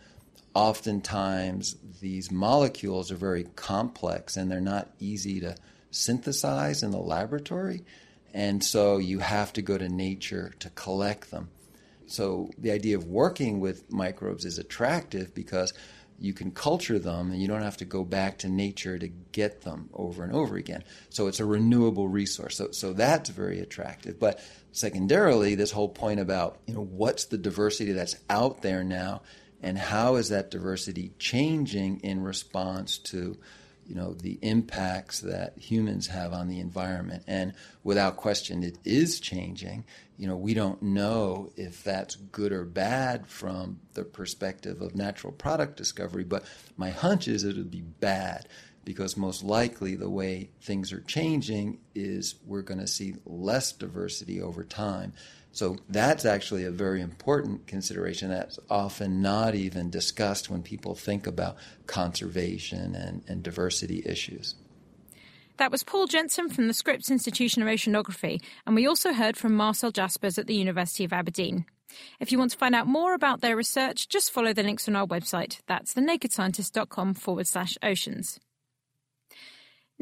oftentimes 0.55 1.77
these 2.01 2.31
molecules 2.31 3.11
are 3.11 3.17
very 3.17 3.45
complex 3.57 4.37
and 4.37 4.51
they're 4.51 4.61
not 4.61 4.91
easy 4.99 5.41
to 5.41 5.57
synthesize 5.91 6.83
in 6.83 6.91
the 6.91 6.99
laboratory. 6.99 7.85
And 8.35 8.63
so 8.65 8.99
you 8.99 9.19
have 9.19 9.53
to 9.55 9.63
go 9.63 9.77
to 9.77 9.89
nature 9.89 10.55
to 10.61 10.71
collect 10.71 11.31
them. 11.31 11.51
So 12.07 12.51
the 12.59 12.73
idea 12.73 12.97
of 12.97 13.07
working 13.07 13.61
with 13.61 13.91
microbes 13.93 14.45
is 14.45 14.59
attractive 14.59 15.35
because 15.35 15.73
you 16.19 16.33
can 16.33 16.51
culture 16.53 16.99
them 16.99 17.33
and 17.33 17.41
you 17.43 17.49
don't 17.49 17.63
have 17.63 17.79
to 17.79 17.85
go 17.85 18.05
back 18.05 18.39
to 18.39 18.49
nature 18.49 18.99
to 18.99 19.09
get 19.09 19.63
them 19.63 19.89
over 19.93 20.23
and 20.23 20.33
over 20.33 20.57
again. 20.57 20.85
So 21.11 21.27
it's 21.27 21.41
a 21.41 21.45
renewable 21.45 22.09
resource. 22.09 22.57
So, 22.57 22.71
so 22.71 22.93
that's 22.93 23.31
very 23.31 23.61
attractive. 23.61 24.21
But 24.21 24.41
secondarily, 24.73 25.55
this 25.55 25.73
whole 25.73 25.89
point 25.89 26.21
about, 26.21 26.59
you 26.67 26.75
know, 26.75 26.85
what's 26.85 27.27
the 27.27 27.39
diversity 27.39 27.93
that's 27.93 28.17
out 28.31 28.63
there 28.63 28.85
now 28.85 29.23
and 29.63 29.79
how 29.79 30.17
is 30.17 30.29
that 30.31 30.51
diversity 30.51 31.13
changing 31.19 32.01
in 32.01 32.23
response 32.23 32.99
to 32.99 33.39
you 33.87 33.95
know 33.95 34.15
the 34.15 34.39
impacts 34.43 35.21
that 35.21 35.57
humans 35.57 36.09
have 36.09 36.33
on 36.33 36.49
the 36.49 36.61
environment? 36.61 37.23
And 37.27 37.55
without 37.85 38.17
question 38.17 38.63
it 38.63 38.79
is 38.85 39.21
changing. 39.21 39.85
You 40.17 40.29
know 40.29 40.37
we 40.37 40.55
don't 40.55 40.83
know 40.83 41.51
if 41.57 41.83
that's 41.83 42.17
good 42.17 42.53
or 42.53 42.65
bad 42.65 43.27
from 43.27 43.81
the 43.95 44.05
perspective 44.05 44.81
of 44.81 44.95
natural 44.95 45.33
product 45.33 45.77
discovery 45.77 46.25
but 46.25 46.45
my 46.77 46.91
hunch 46.91 47.29
is 47.29 47.45
it 47.45 47.57
would 47.57 47.71
be 47.71 47.81
bad 47.81 48.49
because 48.85 49.17
most 49.17 49.43
likely 49.43 49.95
the 49.95 50.11
way 50.11 50.51
things 50.61 50.93
are 50.93 51.01
changing 51.03 51.79
is 51.95 52.37
we're 52.47 52.63
going 52.63 52.81
to 52.81 52.87
see 52.87 53.15
less 53.25 53.73
diversity 53.73 54.41
over 54.41 54.65
time 54.65 55.13
so 55.53 55.77
that's 55.89 56.25
actually 56.25 56.65
a 56.65 56.71
very 56.71 57.01
important 57.01 57.67
consideration 57.67 58.31
that's 58.31 58.59
often 58.71 59.21
not 59.21 59.55
even 59.55 59.91
discussed 59.91 60.49
when 60.49 60.63
people 60.63 60.95
think 60.95 61.27
about 61.27 61.57
conservation 61.87 62.95
and, 62.95 63.23
and 63.29 63.43
diversity 63.43 64.03
issues. 64.05 64.55
That 65.59 65.71
was 65.71 65.85
Paul 65.85 66.07
Jensen 66.07 66.49
from 66.49 66.67
the 66.67 66.75
Scripps 66.75 67.11
Institution 67.11 67.63
of 67.63 67.69
Oceanography, 67.69 68.41
and 68.67 68.75
we 68.75 68.87
also 68.87 69.13
heard 69.13 69.37
from 69.37 69.55
Marcel 69.55 69.93
Jaspars 69.93 70.39
at 70.39 70.47
the 70.47 70.55
University 70.55 71.05
of 71.05 71.13
Aberdeen. 71.13 71.67
If 72.19 72.33
you 72.33 72.39
want 72.39 72.53
to 72.53 72.59
find 72.59 72.75
out 72.75 72.87
more 72.87 73.13
about 73.13 73.43
their 73.43 73.55
research, 73.55 74.09
just 74.09 74.33
follow 74.33 74.55
the 74.55 74.63
links 74.63 74.89
on 74.89 74.97
our 74.97 75.07
website. 75.07 75.61
That's 75.67 75.93
thenakedscientist.com 75.93 77.15
forward 77.15 77.47
slash 77.47 77.77
oceans. 77.83 78.41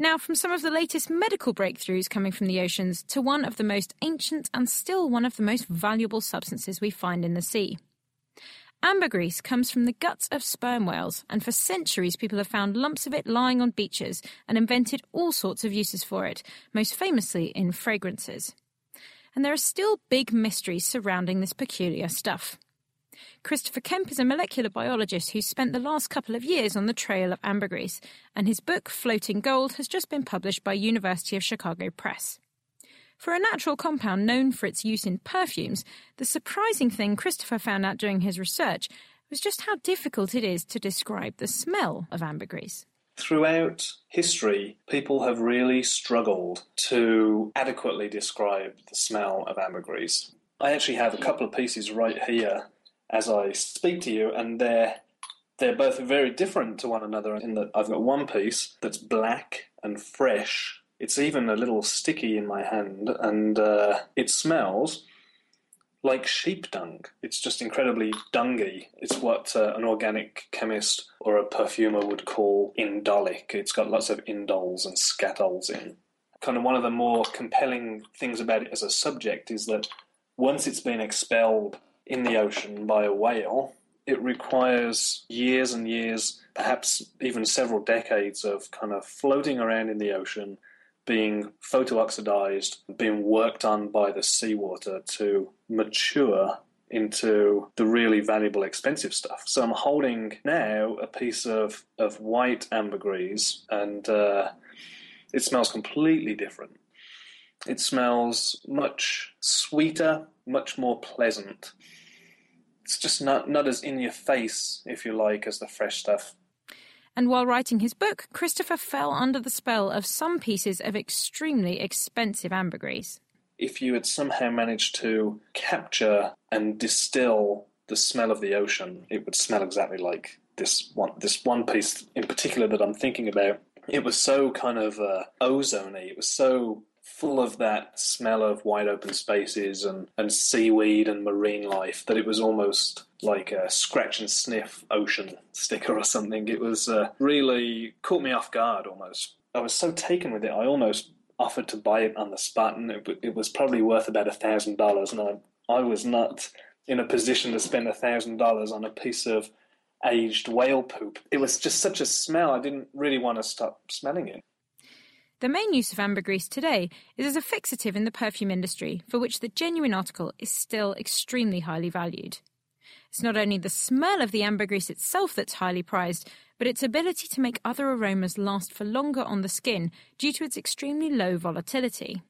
Now, 0.01 0.17
from 0.17 0.33
some 0.33 0.51
of 0.51 0.63
the 0.63 0.71
latest 0.71 1.11
medical 1.11 1.53
breakthroughs 1.53 2.09
coming 2.09 2.31
from 2.31 2.47
the 2.47 2.59
oceans 2.59 3.03
to 3.03 3.21
one 3.21 3.45
of 3.45 3.57
the 3.57 3.63
most 3.63 3.93
ancient 4.01 4.49
and 4.51 4.67
still 4.67 5.07
one 5.07 5.25
of 5.25 5.35
the 5.35 5.43
most 5.43 5.67
valuable 5.67 6.21
substances 6.21 6.81
we 6.81 6.89
find 6.89 7.23
in 7.23 7.35
the 7.35 7.41
sea. 7.43 7.77
Ambergris 8.81 9.41
comes 9.41 9.69
from 9.69 9.85
the 9.85 9.93
guts 9.93 10.27
of 10.31 10.41
sperm 10.41 10.87
whales, 10.87 11.23
and 11.29 11.45
for 11.45 11.51
centuries 11.51 12.15
people 12.15 12.39
have 12.39 12.47
found 12.47 12.75
lumps 12.75 13.05
of 13.05 13.13
it 13.13 13.27
lying 13.27 13.61
on 13.61 13.69
beaches 13.69 14.23
and 14.47 14.57
invented 14.57 15.03
all 15.11 15.31
sorts 15.31 15.63
of 15.63 15.71
uses 15.71 16.03
for 16.03 16.25
it, 16.25 16.41
most 16.73 16.95
famously 16.95 17.49
in 17.49 17.71
fragrances. 17.71 18.55
And 19.35 19.45
there 19.45 19.53
are 19.53 19.55
still 19.55 19.99
big 20.09 20.33
mysteries 20.33 20.83
surrounding 20.83 21.41
this 21.41 21.53
peculiar 21.53 22.07
stuff. 22.07 22.57
Christopher 23.43 23.81
Kemp 23.81 24.11
is 24.11 24.19
a 24.19 24.25
molecular 24.25 24.69
biologist 24.69 25.31
who's 25.31 25.45
spent 25.45 25.73
the 25.73 25.79
last 25.79 26.09
couple 26.09 26.35
of 26.35 26.43
years 26.43 26.75
on 26.75 26.85
the 26.85 26.93
trail 26.93 27.33
of 27.33 27.39
ambergris, 27.43 28.01
and 28.35 28.47
his 28.47 28.59
book, 28.59 28.89
Floating 28.89 29.41
Gold, 29.41 29.73
has 29.73 29.87
just 29.87 30.09
been 30.09 30.23
published 30.23 30.63
by 30.63 30.73
University 30.73 31.35
of 31.35 31.43
Chicago 31.43 31.89
Press. 31.89 32.39
For 33.17 33.33
a 33.33 33.39
natural 33.39 33.75
compound 33.75 34.25
known 34.25 34.51
for 34.51 34.65
its 34.65 34.83
use 34.83 35.05
in 35.05 35.19
perfumes, 35.19 35.85
the 36.17 36.25
surprising 36.25 36.89
thing 36.89 37.15
Christopher 37.15 37.59
found 37.59 37.85
out 37.85 37.97
during 37.97 38.21
his 38.21 38.39
research 38.39 38.89
was 39.29 39.39
just 39.39 39.61
how 39.61 39.75
difficult 39.77 40.33
it 40.33 40.43
is 40.43 40.65
to 40.65 40.79
describe 40.79 41.37
the 41.37 41.47
smell 41.47 42.07
of 42.11 42.23
ambergris. 42.23 42.85
Throughout 43.17 43.93
history, 44.07 44.77
people 44.89 45.23
have 45.23 45.39
really 45.39 45.83
struggled 45.83 46.63
to 46.87 47.51
adequately 47.55 48.09
describe 48.09 48.73
the 48.89 48.95
smell 48.95 49.43
of 49.45 49.57
ambergris. 49.57 50.31
I 50.59 50.73
actually 50.73 50.95
have 50.95 51.13
a 51.13 51.17
couple 51.17 51.45
of 51.45 51.53
pieces 51.53 51.91
right 51.91 52.21
here 52.23 52.69
as 53.11 53.29
I 53.29 53.51
speak 53.51 54.01
to 54.01 54.11
you, 54.11 54.31
and 54.33 54.59
they're 54.59 54.95
they're 55.59 55.75
both 55.75 55.99
very 55.99 56.31
different 56.31 56.79
to 56.79 56.87
one 56.87 57.03
another 57.03 57.35
in 57.35 57.53
that 57.53 57.69
I've 57.75 57.89
got 57.89 58.01
one 58.01 58.25
piece 58.25 58.75
that's 58.81 58.97
black 58.97 59.65
and 59.83 60.01
fresh. 60.01 60.81
It's 60.99 61.19
even 61.19 61.49
a 61.49 61.55
little 61.55 61.83
sticky 61.83 62.37
in 62.37 62.47
my 62.47 62.63
hand, 62.63 63.09
and 63.19 63.59
uh, 63.59 63.99
it 64.15 64.29
smells 64.29 65.03
like 66.03 66.25
sheep 66.25 66.71
dung. 66.71 67.01
It's 67.21 67.39
just 67.39 67.61
incredibly 67.61 68.11
dungy. 68.33 68.87
It's 68.97 69.17
what 69.17 69.55
uh, 69.55 69.73
an 69.75 69.83
organic 69.83 70.47
chemist 70.51 71.07
or 71.19 71.37
a 71.37 71.45
perfumer 71.45 72.05
would 72.05 72.25
call 72.25 72.73
indolic. 72.77 73.53
It's 73.53 73.71
got 73.71 73.91
lots 73.91 74.09
of 74.09 74.23
indoles 74.25 74.85
and 74.85 74.97
skatoles 74.97 75.69
in. 75.69 75.97
Kind 76.41 76.57
of 76.57 76.63
one 76.63 76.75
of 76.75 76.81
the 76.81 76.89
more 76.89 77.23
compelling 77.33 78.03
things 78.17 78.39
about 78.39 78.63
it 78.63 78.69
as 78.71 78.81
a 78.81 78.89
subject 78.89 79.51
is 79.51 79.67
that 79.67 79.87
once 80.37 80.65
it's 80.65 80.79
been 80.79 81.01
expelled 81.01 81.77
in 82.11 82.23
the 82.23 82.35
ocean 82.35 82.85
by 82.85 83.05
a 83.05 83.13
whale, 83.13 83.73
it 84.05 84.21
requires 84.21 85.25
years 85.29 85.73
and 85.73 85.87
years, 85.87 86.41
perhaps 86.53 87.01
even 87.21 87.45
several 87.45 87.79
decades 87.79 88.43
of 88.43 88.69
kind 88.69 88.91
of 88.91 89.05
floating 89.05 89.59
around 89.59 89.89
in 89.89 89.97
the 89.97 90.11
ocean, 90.11 90.57
being 91.05 91.53
photooxidized, 91.71 92.79
being 92.97 93.23
worked 93.23 93.63
on 93.63 93.87
by 93.87 94.11
the 94.11 94.21
seawater 94.21 95.01
to 95.07 95.49
mature 95.69 96.57
into 96.89 97.69
the 97.77 97.85
really 97.85 98.19
valuable, 98.19 98.63
expensive 98.63 99.13
stuff. 99.13 99.43
So 99.45 99.63
I'm 99.63 99.71
holding 99.71 100.33
now 100.43 100.95
a 100.95 101.07
piece 101.07 101.45
of, 101.45 101.85
of 101.97 102.19
white 102.19 102.67
ambergris, 102.73 103.65
and 103.69 104.07
uh, 104.09 104.49
it 105.33 105.43
smells 105.43 105.71
completely 105.71 106.35
different. 106.35 106.75
It 107.67 107.79
smells 107.79 108.59
much 108.67 109.33
sweeter, 109.39 110.27
much 110.45 110.77
more 110.77 110.99
pleasant 110.99 111.71
it's 112.91 112.97
just 112.97 113.21
not 113.21 113.49
not 113.49 113.69
as 113.69 113.83
in 113.83 113.99
your 113.99 114.11
face, 114.11 114.81
if 114.85 115.05
you 115.05 115.13
like, 115.13 115.47
as 115.47 115.59
the 115.59 115.67
fresh 115.67 115.97
stuff. 115.97 116.35
And 117.15 117.29
while 117.29 117.45
writing 117.45 117.79
his 117.79 117.93
book, 117.93 118.27
Christopher 118.33 118.75
fell 118.75 119.11
under 119.11 119.39
the 119.39 119.49
spell 119.49 119.89
of 119.89 120.05
some 120.05 120.39
pieces 120.39 120.81
of 120.81 120.93
extremely 120.93 121.79
expensive 121.79 122.51
ambergris. 122.51 123.21
If 123.57 123.81
you 123.81 123.93
had 123.93 124.05
somehow 124.05 124.49
managed 124.49 124.95
to 124.95 125.39
capture 125.53 126.33
and 126.51 126.77
distill 126.77 127.67
the 127.87 127.95
smell 127.95 128.29
of 128.29 128.41
the 128.41 128.55
ocean, 128.55 129.05
it 129.09 129.23
would 129.23 129.35
smell 129.35 129.63
exactly 129.63 129.97
like 129.97 130.39
this 130.57 130.91
one. 130.93 131.11
This 131.17 131.45
one 131.45 131.65
piece 131.65 132.05
in 132.13 132.23
particular 132.23 132.67
that 132.67 132.81
I'm 132.81 132.93
thinking 132.93 133.29
about. 133.29 133.61
It 133.87 134.03
was 134.03 134.17
so 134.17 134.51
kind 134.51 134.77
of 134.77 134.99
uh, 134.99 135.23
ozony. 135.41 136.09
It 136.09 136.17
was 136.17 136.29
so 136.29 136.83
full 137.01 137.39
of 137.39 137.57
that 137.57 137.99
smell 137.99 138.43
of 138.43 138.63
wide 138.63 138.87
open 138.87 139.13
spaces 139.13 139.83
and, 139.83 140.07
and 140.17 140.31
seaweed 140.31 141.07
and 141.07 141.23
marine 141.23 141.67
life 141.67 142.05
that 142.05 142.17
it 142.17 142.25
was 142.25 142.39
almost 142.39 143.03
like 143.21 143.51
a 143.51 143.69
scratch 143.69 144.19
and 144.19 144.29
sniff 144.29 144.85
ocean 144.91 145.35
sticker 145.51 145.97
or 145.97 146.03
something. 146.03 146.47
It 146.47 146.59
was 146.59 146.87
uh, 146.87 147.09
really 147.19 147.95
caught 148.01 148.21
me 148.21 148.31
off 148.31 148.51
guard 148.51 148.87
almost. 148.87 149.35
I 149.53 149.59
was 149.59 149.73
so 149.73 149.91
taken 149.91 150.31
with 150.31 150.43
it, 150.45 150.51
I 150.51 150.65
almost 150.65 151.11
offered 151.37 151.67
to 151.69 151.77
buy 151.77 152.01
it 152.01 152.15
on 152.15 152.29
the 152.29 152.37
spot, 152.37 152.77
and 152.77 152.89
it, 152.91 153.19
it 153.21 153.35
was 153.35 153.49
probably 153.49 153.81
worth 153.81 154.07
about 154.07 154.27
a 154.27 154.31
thousand 154.31 154.77
dollars. 154.77 155.11
And 155.11 155.21
I, 155.21 155.37
I 155.67 155.81
was 155.81 156.05
not 156.05 156.49
in 156.87 156.99
a 156.99 157.07
position 157.07 157.51
to 157.51 157.59
spend 157.59 157.87
a 157.87 157.93
thousand 157.93 158.37
dollars 158.37 158.71
on 158.71 158.85
a 158.85 158.89
piece 158.89 159.25
of 159.25 159.49
aged 160.05 160.47
whale 160.47 160.83
poop. 160.83 161.19
It 161.31 161.37
was 161.37 161.59
just 161.59 161.79
such 161.79 162.01
a 162.01 162.05
smell, 162.05 162.51
I 162.51 162.59
didn't 162.59 162.87
really 162.93 163.17
want 163.17 163.37
to 163.37 163.43
stop 163.43 163.81
smelling 163.89 164.27
it. 164.27 164.43
The 165.41 165.49
main 165.49 165.73
use 165.73 165.91
of 165.91 165.99
ambergris 165.99 166.47
today 166.47 166.89
is 167.17 167.25
as 167.25 167.35
a 167.35 167.41
fixative 167.41 167.95
in 167.95 168.05
the 168.05 168.11
perfume 168.11 168.51
industry, 168.51 169.01
for 169.09 169.17
which 169.17 169.39
the 169.39 169.49
genuine 169.49 169.93
article 169.93 170.31
is 170.37 170.51
still 170.51 170.93
extremely 170.93 171.61
highly 171.61 171.89
valued. 171.89 172.37
It's 173.09 173.23
not 173.23 173.35
only 173.35 173.57
the 173.57 173.69
smell 173.69 174.21
of 174.21 174.31
the 174.31 174.43
ambergris 174.43 174.89
itself 174.89 175.33
that's 175.35 175.53
highly 175.53 175.83
prized, 175.83 176.29
but 176.59 176.67
its 176.67 176.83
ability 176.83 177.27
to 177.27 177.41
make 177.41 177.59
other 177.65 177.89
aromas 177.89 178.37
last 178.37 178.71
for 178.71 178.85
longer 178.85 179.23
on 179.23 179.41
the 179.41 179.49
skin 179.49 179.91
due 180.19 180.31
to 180.33 180.43
its 180.43 180.57
extremely 180.57 181.09
low 181.09 181.37
volatility. 181.37 182.21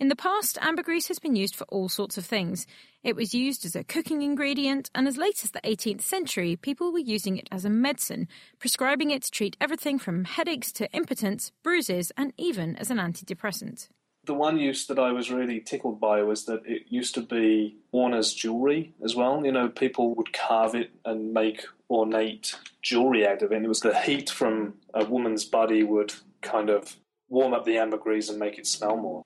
In 0.00 0.08
the 0.08 0.16
past, 0.16 0.58
ambergris 0.60 1.06
has 1.06 1.20
been 1.20 1.36
used 1.36 1.54
for 1.54 1.66
all 1.68 1.88
sorts 1.88 2.18
of 2.18 2.26
things. 2.26 2.66
It 3.04 3.14
was 3.14 3.32
used 3.32 3.64
as 3.64 3.76
a 3.76 3.84
cooking 3.84 4.22
ingredient, 4.22 4.90
and 4.92 5.06
as 5.06 5.16
late 5.16 5.44
as 5.44 5.52
the 5.52 5.60
18th 5.60 6.00
century, 6.02 6.56
people 6.56 6.92
were 6.92 6.98
using 6.98 7.36
it 7.36 7.48
as 7.52 7.64
a 7.64 7.70
medicine, 7.70 8.26
prescribing 8.58 9.12
it 9.12 9.22
to 9.22 9.30
treat 9.30 9.56
everything 9.60 10.00
from 10.00 10.24
headaches 10.24 10.72
to 10.72 10.90
impotence, 10.92 11.52
bruises, 11.62 12.10
and 12.16 12.32
even 12.36 12.74
as 12.74 12.90
an 12.90 12.98
antidepressant. 12.98 13.88
The 14.24 14.34
one 14.34 14.58
use 14.58 14.84
that 14.86 14.98
I 14.98 15.12
was 15.12 15.30
really 15.30 15.60
tickled 15.60 16.00
by 16.00 16.24
was 16.24 16.46
that 16.46 16.66
it 16.66 16.86
used 16.88 17.14
to 17.14 17.20
be 17.20 17.76
worn 17.92 18.14
as 18.14 18.34
jewelry 18.34 18.94
as 19.04 19.14
well. 19.14 19.44
You 19.44 19.52
know, 19.52 19.68
people 19.68 20.14
would 20.16 20.32
carve 20.32 20.74
it 20.74 20.90
and 21.04 21.32
make 21.32 21.66
ornate 21.88 22.56
jewelry 22.82 23.28
out 23.28 23.42
of 23.42 23.52
it. 23.52 23.56
And 23.56 23.64
it 23.64 23.68
was 23.68 23.80
the 23.80 23.96
heat 23.96 24.28
from 24.28 24.74
a 24.92 25.04
woman's 25.04 25.44
body 25.44 25.84
would 25.84 26.14
kind 26.40 26.70
of 26.70 26.96
warm 27.28 27.52
up 27.54 27.64
the 27.64 27.78
ambergris 27.78 28.28
and 28.30 28.38
make 28.38 28.58
it 28.58 28.66
smell 28.66 28.96
more. 28.96 29.22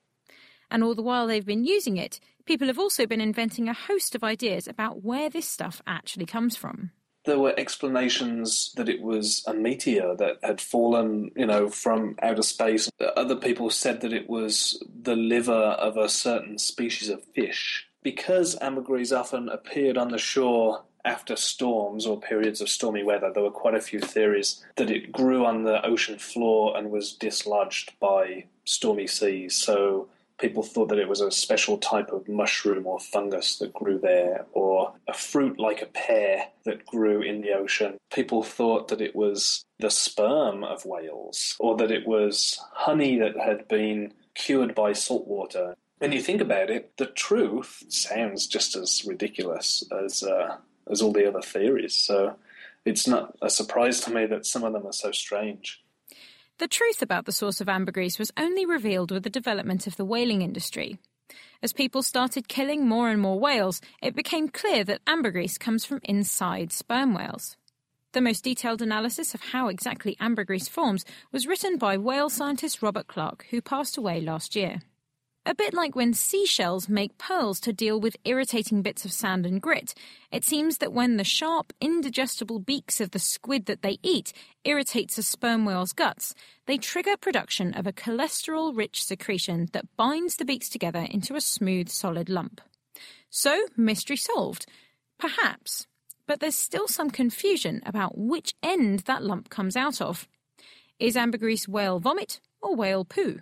And 0.71 0.83
all 0.83 0.95
the 0.95 1.01
while 1.01 1.27
they've 1.27 1.45
been 1.45 1.65
using 1.65 1.97
it, 1.97 2.19
people 2.45 2.67
have 2.67 2.79
also 2.79 3.05
been 3.05 3.21
inventing 3.21 3.67
a 3.67 3.73
host 3.73 4.15
of 4.15 4.23
ideas 4.23 4.67
about 4.67 5.03
where 5.03 5.29
this 5.29 5.47
stuff 5.47 5.81
actually 5.87 6.25
comes 6.25 6.55
from 6.55 6.91
there 7.25 7.39
were 7.39 7.53
explanations 7.57 8.73
that 8.75 8.89
it 8.89 9.01
was 9.01 9.43
a 9.45 9.53
meteor 9.53 10.15
that 10.15 10.37
had 10.41 10.59
fallen, 10.59 11.29
you 11.35 11.45
know, 11.45 11.69
from 11.69 12.15
outer 12.21 12.41
space. 12.41 12.89
Other 13.15 13.35
people 13.35 13.69
said 13.69 14.01
that 14.01 14.13
it 14.13 14.29
was 14.29 14.81
the 15.03 15.15
liver 15.15 15.51
of 15.53 15.95
a 15.97 16.09
certain 16.09 16.57
species 16.57 17.09
of 17.09 17.23
fish. 17.35 17.87
Because 18.01 18.57
ambergris 18.61 19.11
often 19.11 19.49
appeared 19.49 19.97
on 19.97 20.09
the 20.09 20.17
shore 20.17 20.83
after 21.05 21.35
storms 21.35 22.05
or 22.05 22.19
periods 22.19 22.61
of 22.61 22.69
stormy 22.69 23.03
weather, 23.03 23.31
there 23.31 23.43
were 23.43 23.51
quite 23.51 23.75
a 23.75 23.81
few 23.81 23.99
theories 23.99 24.63
that 24.77 24.89
it 24.89 25.11
grew 25.11 25.45
on 25.45 25.63
the 25.63 25.85
ocean 25.85 26.17
floor 26.17 26.77
and 26.77 26.89
was 26.89 27.13
dislodged 27.13 27.93
by 27.99 28.45
stormy 28.65 29.07
seas. 29.07 29.55
So 29.55 30.07
people 30.39 30.63
thought 30.63 30.89
that 30.89 30.99
it 30.99 31.09
was 31.09 31.21
a 31.21 31.31
special 31.31 31.77
type 31.77 32.09
of 32.09 32.27
mushroom 32.27 32.87
or 32.87 32.99
fungus 32.99 33.57
that 33.57 33.73
grew 33.73 33.99
there, 33.99 34.45
or 34.53 34.93
a 35.07 35.13
fruit 35.13 35.59
like 35.59 35.81
a 35.81 35.87
pear 35.87 36.45
that 36.63 36.85
grew 36.85 37.21
in 37.21 37.41
the 37.41 37.51
ocean. 37.51 37.97
People 38.11 38.43
thought 38.43 38.87
that 38.87 39.01
it 39.01 39.15
was 39.15 39.63
the 39.79 39.91
sperm 39.91 40.63
of 40.63 40.85
whales, 40.85 41.55
or 41.59 41.77
that 41.77 41.91
it 41.91 42.07
was 42.07 42.59
honey 42.73 43.19
that 43.19 43.37
had 43.37 43.67
been 43.67 44.13
cured 44.33 44.73
by 44.73 44.93
salt 44.93 45.27
water. 45.27 45.75
When 45.99 46.11
you 46.13 46.21
think 46.21 46.41
about 46.41 46.69
it, 46.69 46.93
the 46.97 47.07
truth 47.07 47.83
sounds 47.89 48.47
just 48.47 48.75
as 48.75 49.05
ridiculous 49.05 49.83
as 49.91 50.23
uh, 50.23 50.57
as 50.89 51.01
all 51.01 51.11
the 51.11 51.27
other 51.27 51.41
theories. 51.41 51.93
So 51.93 52.35
it's 52.85 53.07
not 53.07 53.35
a 53.41 53.49
surprise 53.49 53.99
to 54.01 54.11
me 54.11 54.25
that 54.27 54.45
some 54.45 54.63
of 54.63 54.73
them 54.73 54.87
are 54.87 54.93
so 54.93 55.11
strange. 55.11 55.83
The 56.59 56.67
truth 56.67 57.01
about 57.01 57.23
the 57.23 57.31
source 57.31 57.61
of 57.61 57.69
ambergris 57.69 58.19
was 58.19 58.33
only 58.35 58.65
revealed 58.65 59.11
with 59.11 59.23
the 59.23 59.29
development 59.29 59.87
of 59.87 59.95
the 59.95 60.03
whaling 60.03 60.41
industry. 60.41 60.99
As 61.63 61.71
people 61.71 62.03
started 62.03 62.49
killing 62.49 62.85
more 62.85 63.07
and 63.07 63.21
more 63.21 63.39
whales, 63.39 63.79
it 64.01 64.13
became 64.13 64.49
clear 64.49 64.83
that 64.83 64.99
ambergris 65.07 65.57
comes 65.57 65.85
from 65.85 66.01
inside 66.03 66.73
sperm 66.73 67.13
whales. 67.13 67.55
The 68.11 68.19
most 68.19 68.43
detailed 68.43 68.81
analysis 68.81 69.33
of 69.33 69.39
how 69.39 69.69
exactly 69.69 70.17
ambergris 70.19 70.67
forms 70.67 71.05
was 71.31 71.47
written 71.47 71.77
by 71.77 71.95
whale 71.95 72.29
scientist 72.29 72.81
Robert 72.81 73.07
Clarke, 73.07 73.45
who 73.51 73.61
passed 73.61 73.95
away 73.95 74.19
last 74.19 74.53
year. 74.53 74.81
A 75.45 75.55
bit 75.55 75.73
like 75.73 75.95
when 75.95 76.13
seashells 76.13 76.89
make 76.89 77.17
pearls 77.17 77.59
to 77.61 77.71
deal 77.71 77.99
with 77.99 78.17
irritating 78.25 78.81
bits 78.81 79.05
of 79.05 79.11
sand 79.11 79.45
and 79.45 79.61
grit, 79.61 79.93
it 80.31 80.43
seems 80.43 80.77
that 80.77 80.91
when 80.91 81.15
the 81.15 81.23
sharp, 81.23 81.71
indigestible 81.79 82.59
beaks 82.59 82.99
of 82.99 83.11
the 83.11 83.19
squid 83.19 83.65
that 83.65 83.81
they 83.81 83.97
eat 84.03 84.33
irritates 84.65 85.17
a 85.17 85.23
sperm 85.23 85.63
whale's 85.63 85.93
guts, 85.93 86.35
they 86.65 86.77
trigger 86.77 87.15
production 87.15 87.73
of 87.73 87.87
a 87.87 87.93
cholesterol 87.93 88.75
rich 88.75 89.03
secretion 89.03 89.69
that 89.71 89.95
binds 89.95 90.35
the 90.35 90.45
beaks 90.45 90.67
together 90.67 91.07
into 91.09 91.35
a 91.35 91.41
smooth, 91.41 91.87
solid 91.87 92.29
lump. 92.29 92.59
So, 93.29 93.65
mystery 93.77 94.17
solved. 94.17 94.65
Perhaps. 95.17 95.87
But 96.27 96.41
there's 96.41 96.55
still 96.55 96.87
some 96.87 97.09
confusion 97.09 97.81
about 97.85 98.17
which 98.17 98.53
end 98.61 98.99
that 98.99 99.23
lump 99.23 99.49
comes 99.49 99.77
out 99.77 100.01
of. 100.01 100.27
Is 100.99 101.15
ambergris 101.15 101.67
whale 101.67 101.99
vomit 101.99 102.41
or 102.61 102.75
whale 102.75 103.05
poo? 103.05 103.41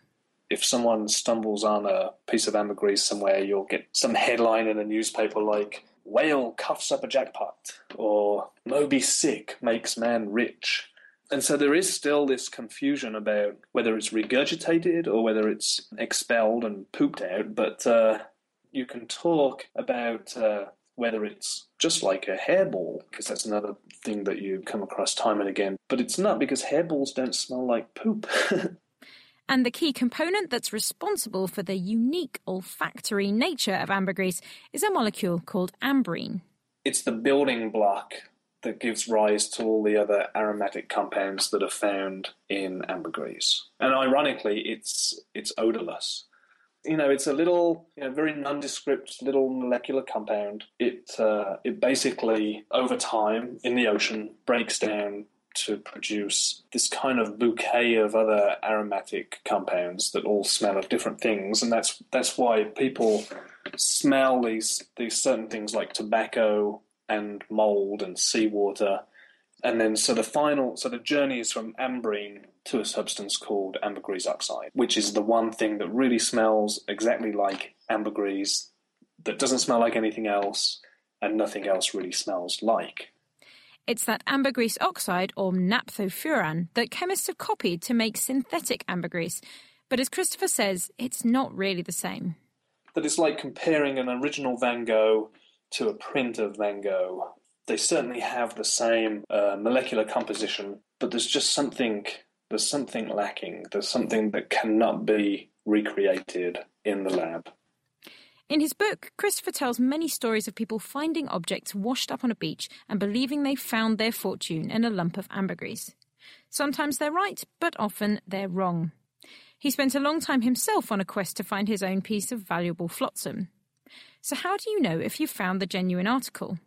If 0.50 0.64
someone 0.64 1.08
stumbles 1.08 1.64
on 1.64 1.86
a 1.86 2.12
piece 2.30 2.48
of 2.48 2.56
ambergris 2.56 3.04
somewhere, 3.04 3.44
you'll 3.44 3.66
get 3.66 3.88
some 3.92 4.14
headline 4.14 4.68
in 4.68 4.80
a 4.80 4.84
newspaper 4.84 5.42
like 5.42 5.84
"Whale 6.04 6.52
cuffs 6.52 6.92
up 6.92 7.04
a 7.04 7.08
jackpot" 7.08 7.74
or 7.96 8.50
"Moby 8.66 9.00
sick 9.00 9.58
makes 9.62 9.98
man 9.98 10.32
rich." 10.32 10.90
And 11.30 11.44
so 11.44 11.58
there 11.58 11.76
is 11.76 11.94
still 11.94 12.26
this 12.26 12.48
confusion 12.48 13.16
about 13.16 13.58
whether 13.74 13.98
it's 13.98 14.10
regurgitated 14.10 15.08
or 15.08 15.24
whether 15.24 15.50
it's 15.50 15.88
expelled 15.98 16.64
and 16.64 16.90
pooped 16.94 17.22
out. 17.22 17.54
But 17.54 17.86
uh, 17.86 18.20
you 18.72 18.86
can 18.86 19.08
talk 19.08 19.68
about 19.76 20.38
uh, 20.38 20.66
whether 20.96 21.26
it's 21.26 21.68
just 21.80 22.02
like 22.02 22.28
a 22.28 22.38
hairball, 22.38 23.02
because 23.10 23.28
that's 23.28 23.46
another 23.46 23.76
thing 24.04 24.24
that 24.24 24.42
you 24.42 24.62
come 24.66 24.82
across 24.82 25.14
time 25.14 25.42
and 25.42 25.50
again. 25.50 25.76
But 25.90 26.00
it's 26.00 26.18
not 26.18 26.40
because 26.40 26.64
hairballs 26.64 27.14
don't 27.14 27.36
smell 27.36 27.66
like 27.66 27.94
poop. 27.94 28.28
And 29.50 29.66
the 29.66 29.72
key 29.72 29.94
component 29.94 30.50
that's 30.50 30.74
responsible 30.74 31.48
for 31.48 31.64
the 31.64 31.78
unique 31.78 32.42
olfactory 32.48 33.32
nature 33.32 33.76
of 33.76 33.90
ambergris 33.90 34.42
is 34.74 34.84
a 34.84 34.92
molecule 34.92 35.40
called 35.40 35.72
ambrein. 35.82 36.42
It's 36.84 37.02
the 37.02 37.14
building 37.14 37.70
block 37.70 38.14
that 38.64 38.80
gives 38.80 39.08
rise 39.08 39.48
to 39.48 39.64
all 39.64 39.84
the 39.84 39.96
other 39.96 40.28
aromatic 40.36 40.90
compounds 40.90 41.50
that 41.52 41.64
are 41.64 41.70
found 41.70 42.30
in 42.50 42.84
ambergris. 42.90 43.68
And 43.80 43.94
ironically, 43.94 44.62
it's 44.62 45.20
it's 45.34 45.54
odorless. 45.58 46.26
You 46.86 46.98
know, 46.98 47.10
it's 47.10 47.28
a 47.28 47.34
little, 47.34 47.88
you 47.96 48.04
know, 48.04 48.12
very 48.12 48.34
nondescript 48.34 49.22
little 49.22 49.50
molecular 49.50 50.02
compound. 50.02 50.66
It 50.80 51.12
uh, 51.20 51.58
it 51.64 51.80
basically 51.80 52.66
over 52.72 52.98
time 52.98 53.60
in 53.64 53.76
the 53.76 53.88
ocean 53.88 54.32
breaks 54.46 54.80
down 54.80 55.26
to 55.66 55.78
produce 55.78 56.64
this 56.72 56.88
kind 56.88 57.20
of 57.20 57.40
bouquet 57.40 57.96
of 57.96 58.16
other 58.16 58.56
aromatic 58.64 59.40
compounds 59.46 60.12
that 60.12 60.26
all 60.26 60.44
smell 60.44 60.78
of 60.78 60.90
different 60.90 61.20
things, 61.20 61.62
and 61.62 61.72
that's 61.72 62.02
that's 62.12 62.38
why 62.38 62.64
people 62.64 63.26
smell 63.76 64.42
these 64.42 64.84
these 64.98 65.22
certain 65.22 65.48
things 65.48 65.74
like 65.74 65.94
tobacco 65.94 66.82
and 67.10 67.44
mold 67.50 68.02
and 68.02 68.20
seawater, 68.20 69.02
and 69.64 69.80
then 69.80 69.96
so 69.96 70.14
the 70.14 70.24
final 70.24 70.78
so 70.78 70.90
the 70.90 70.98
journey 70.98 71.40
is 71.40 71.52
from 71.52 71.74
ambrein 71.80 72.46
to 72.66 72.80
a 72.80 72.86
substance 72.86 73.38
called 73.38 73.78
ambergris 73.82 74.28
oxide, 74.28 74.72
which 74.74 74.98
is 74.98 75.14
the 75.14 75.22
one 75.22 75.52
thing 75.52 75.78
that 75.78 75.94
really 75.94 76.20
smells 76.20 76.84
exactly 76.88 77.32
like 77.32 77.76
ambergris, 77.90 78.72
that 79.24 79.40
doesn't 79.40 79.60
smell 79.60 79.80
like 79.80 79.96
anything 79.96 80.28
else, 80.28 80.82
and 81.22 81.38
nothing 81.38 81.68
else 81.68 81.94
really 81.94 82.12
smells 82.12 82.62
like. 82.62 83.12
It's 83.88 84.04
that 84.04 84.24
ambergris 84.28 84.78
oxide, 84.82 85.32
or 85.38 85.54
naphthofuran, 85.54 86.68
that 86.74 86.92
chemists 86.92 87.28
have 87.28 87.38
copied 87.38 87.82
to 87.84 87.94
make 87.94 88.18
synthetic 88.18 88.84
ambergris. 88.90 89.40
But 89.90 90.02
as 90.02 90.10
Christopher 90.10 90.50
says, 90.50 90.92
it's 90.98 91.24
not 91.24 91.56
really 91.56 91.82
the 91.82 91.94
same. 91.94 92.36
That 92.94 93.06
it's 93.06 93.18
like 93.18 93.40
comparing 93.40 93.98
an 93.98 94.10
original 94.10 94.58
Van 94.58 94.84
Gogh 94.84 95.30
to 95.72 95.88
a 95.88 95.94
print 95.94 96.38
of 96.38 96.58
Van 96.58 96.82
Gogh. 96.82 97.34
They 97.68 97.78
certainly 97.78 98.20
have 98.20 98.56
the 98.56 98.66
same 98.66 99.24
uh, 99.30 99.56
molecular 99.60 100.04
composition, 100.04 100.80
but 101.00 101.12
there's 101.12 101.28
just 101.28 101.54
something 101.54 102.06
there's 102.50 102.68
something 102.68 103.10
lacking. 103.10 103.66
There's 103.72 103.90
something 103.90 104.32
that 104.32 104.50
cannot 104.50 105.06
be 105.06 105.50
recreated 105.66 106.60
in 106.86 107.04
the 107.04 107.10
lab. 107.10 107.50
In 108.50 108.62
his 108.62 108.72
book, 108.72 109.12
Christopher 109.18 109.52
tells 109.52 109.78
many 109.78 110.08
stories 110.08 110.48
of 110.48 110.56
people 110.56 110.80
finding 110.80 111.28
objects 111.28 111.76
washed 111.76 112.12
up 112.12 112.24
on 112.24 112.32
a 112.32 112.36
beach 112.36 112.70
and 112.88 112.98
believing 112.98 113.44
they 113.44 113.56
found 113.56 113.98
their 113.98 114.14
fortune 114.14 114.72
in 114.72 114.86
a 114.86 114.90
lump 114.90 115.18
of 115.18 115.28
ambergris. 115.30 115.96
Sometimes 116.50 116.98
they're 116.98 117.12
right, 117.12 117.44
but 117.60 117.76
often 117.78 118.22
they're 118.26 118.48
wrong. 118.48 118.94
He 119.60 119.70
spent 119.70 119.96
a 119.96 120.00
long 120.00 120.22
time 120.22 120.44
himself 120.44 120.94
on 120.94 121.02
a 121.02 121.06
quest 121.06 121.36
to 121.38 121.44
find 121.44 121.68
his 121.68 121.84
own 121.84 122.02
piece 122.02 122.32
of 122.32 122.40
valuable 122.40 122.88
flotsam. 122.88 123.50
So, 124.22 124.36
how 124.36 124.56
do 124.56 124.70
you 124.70 124.82
know 124.82 124.98
if 124.98 125.20
you've 125.20 125.30
found 125.30 125.62
the 125.62 125.66
genuine 125.66 126.08
article? 126.08 126.58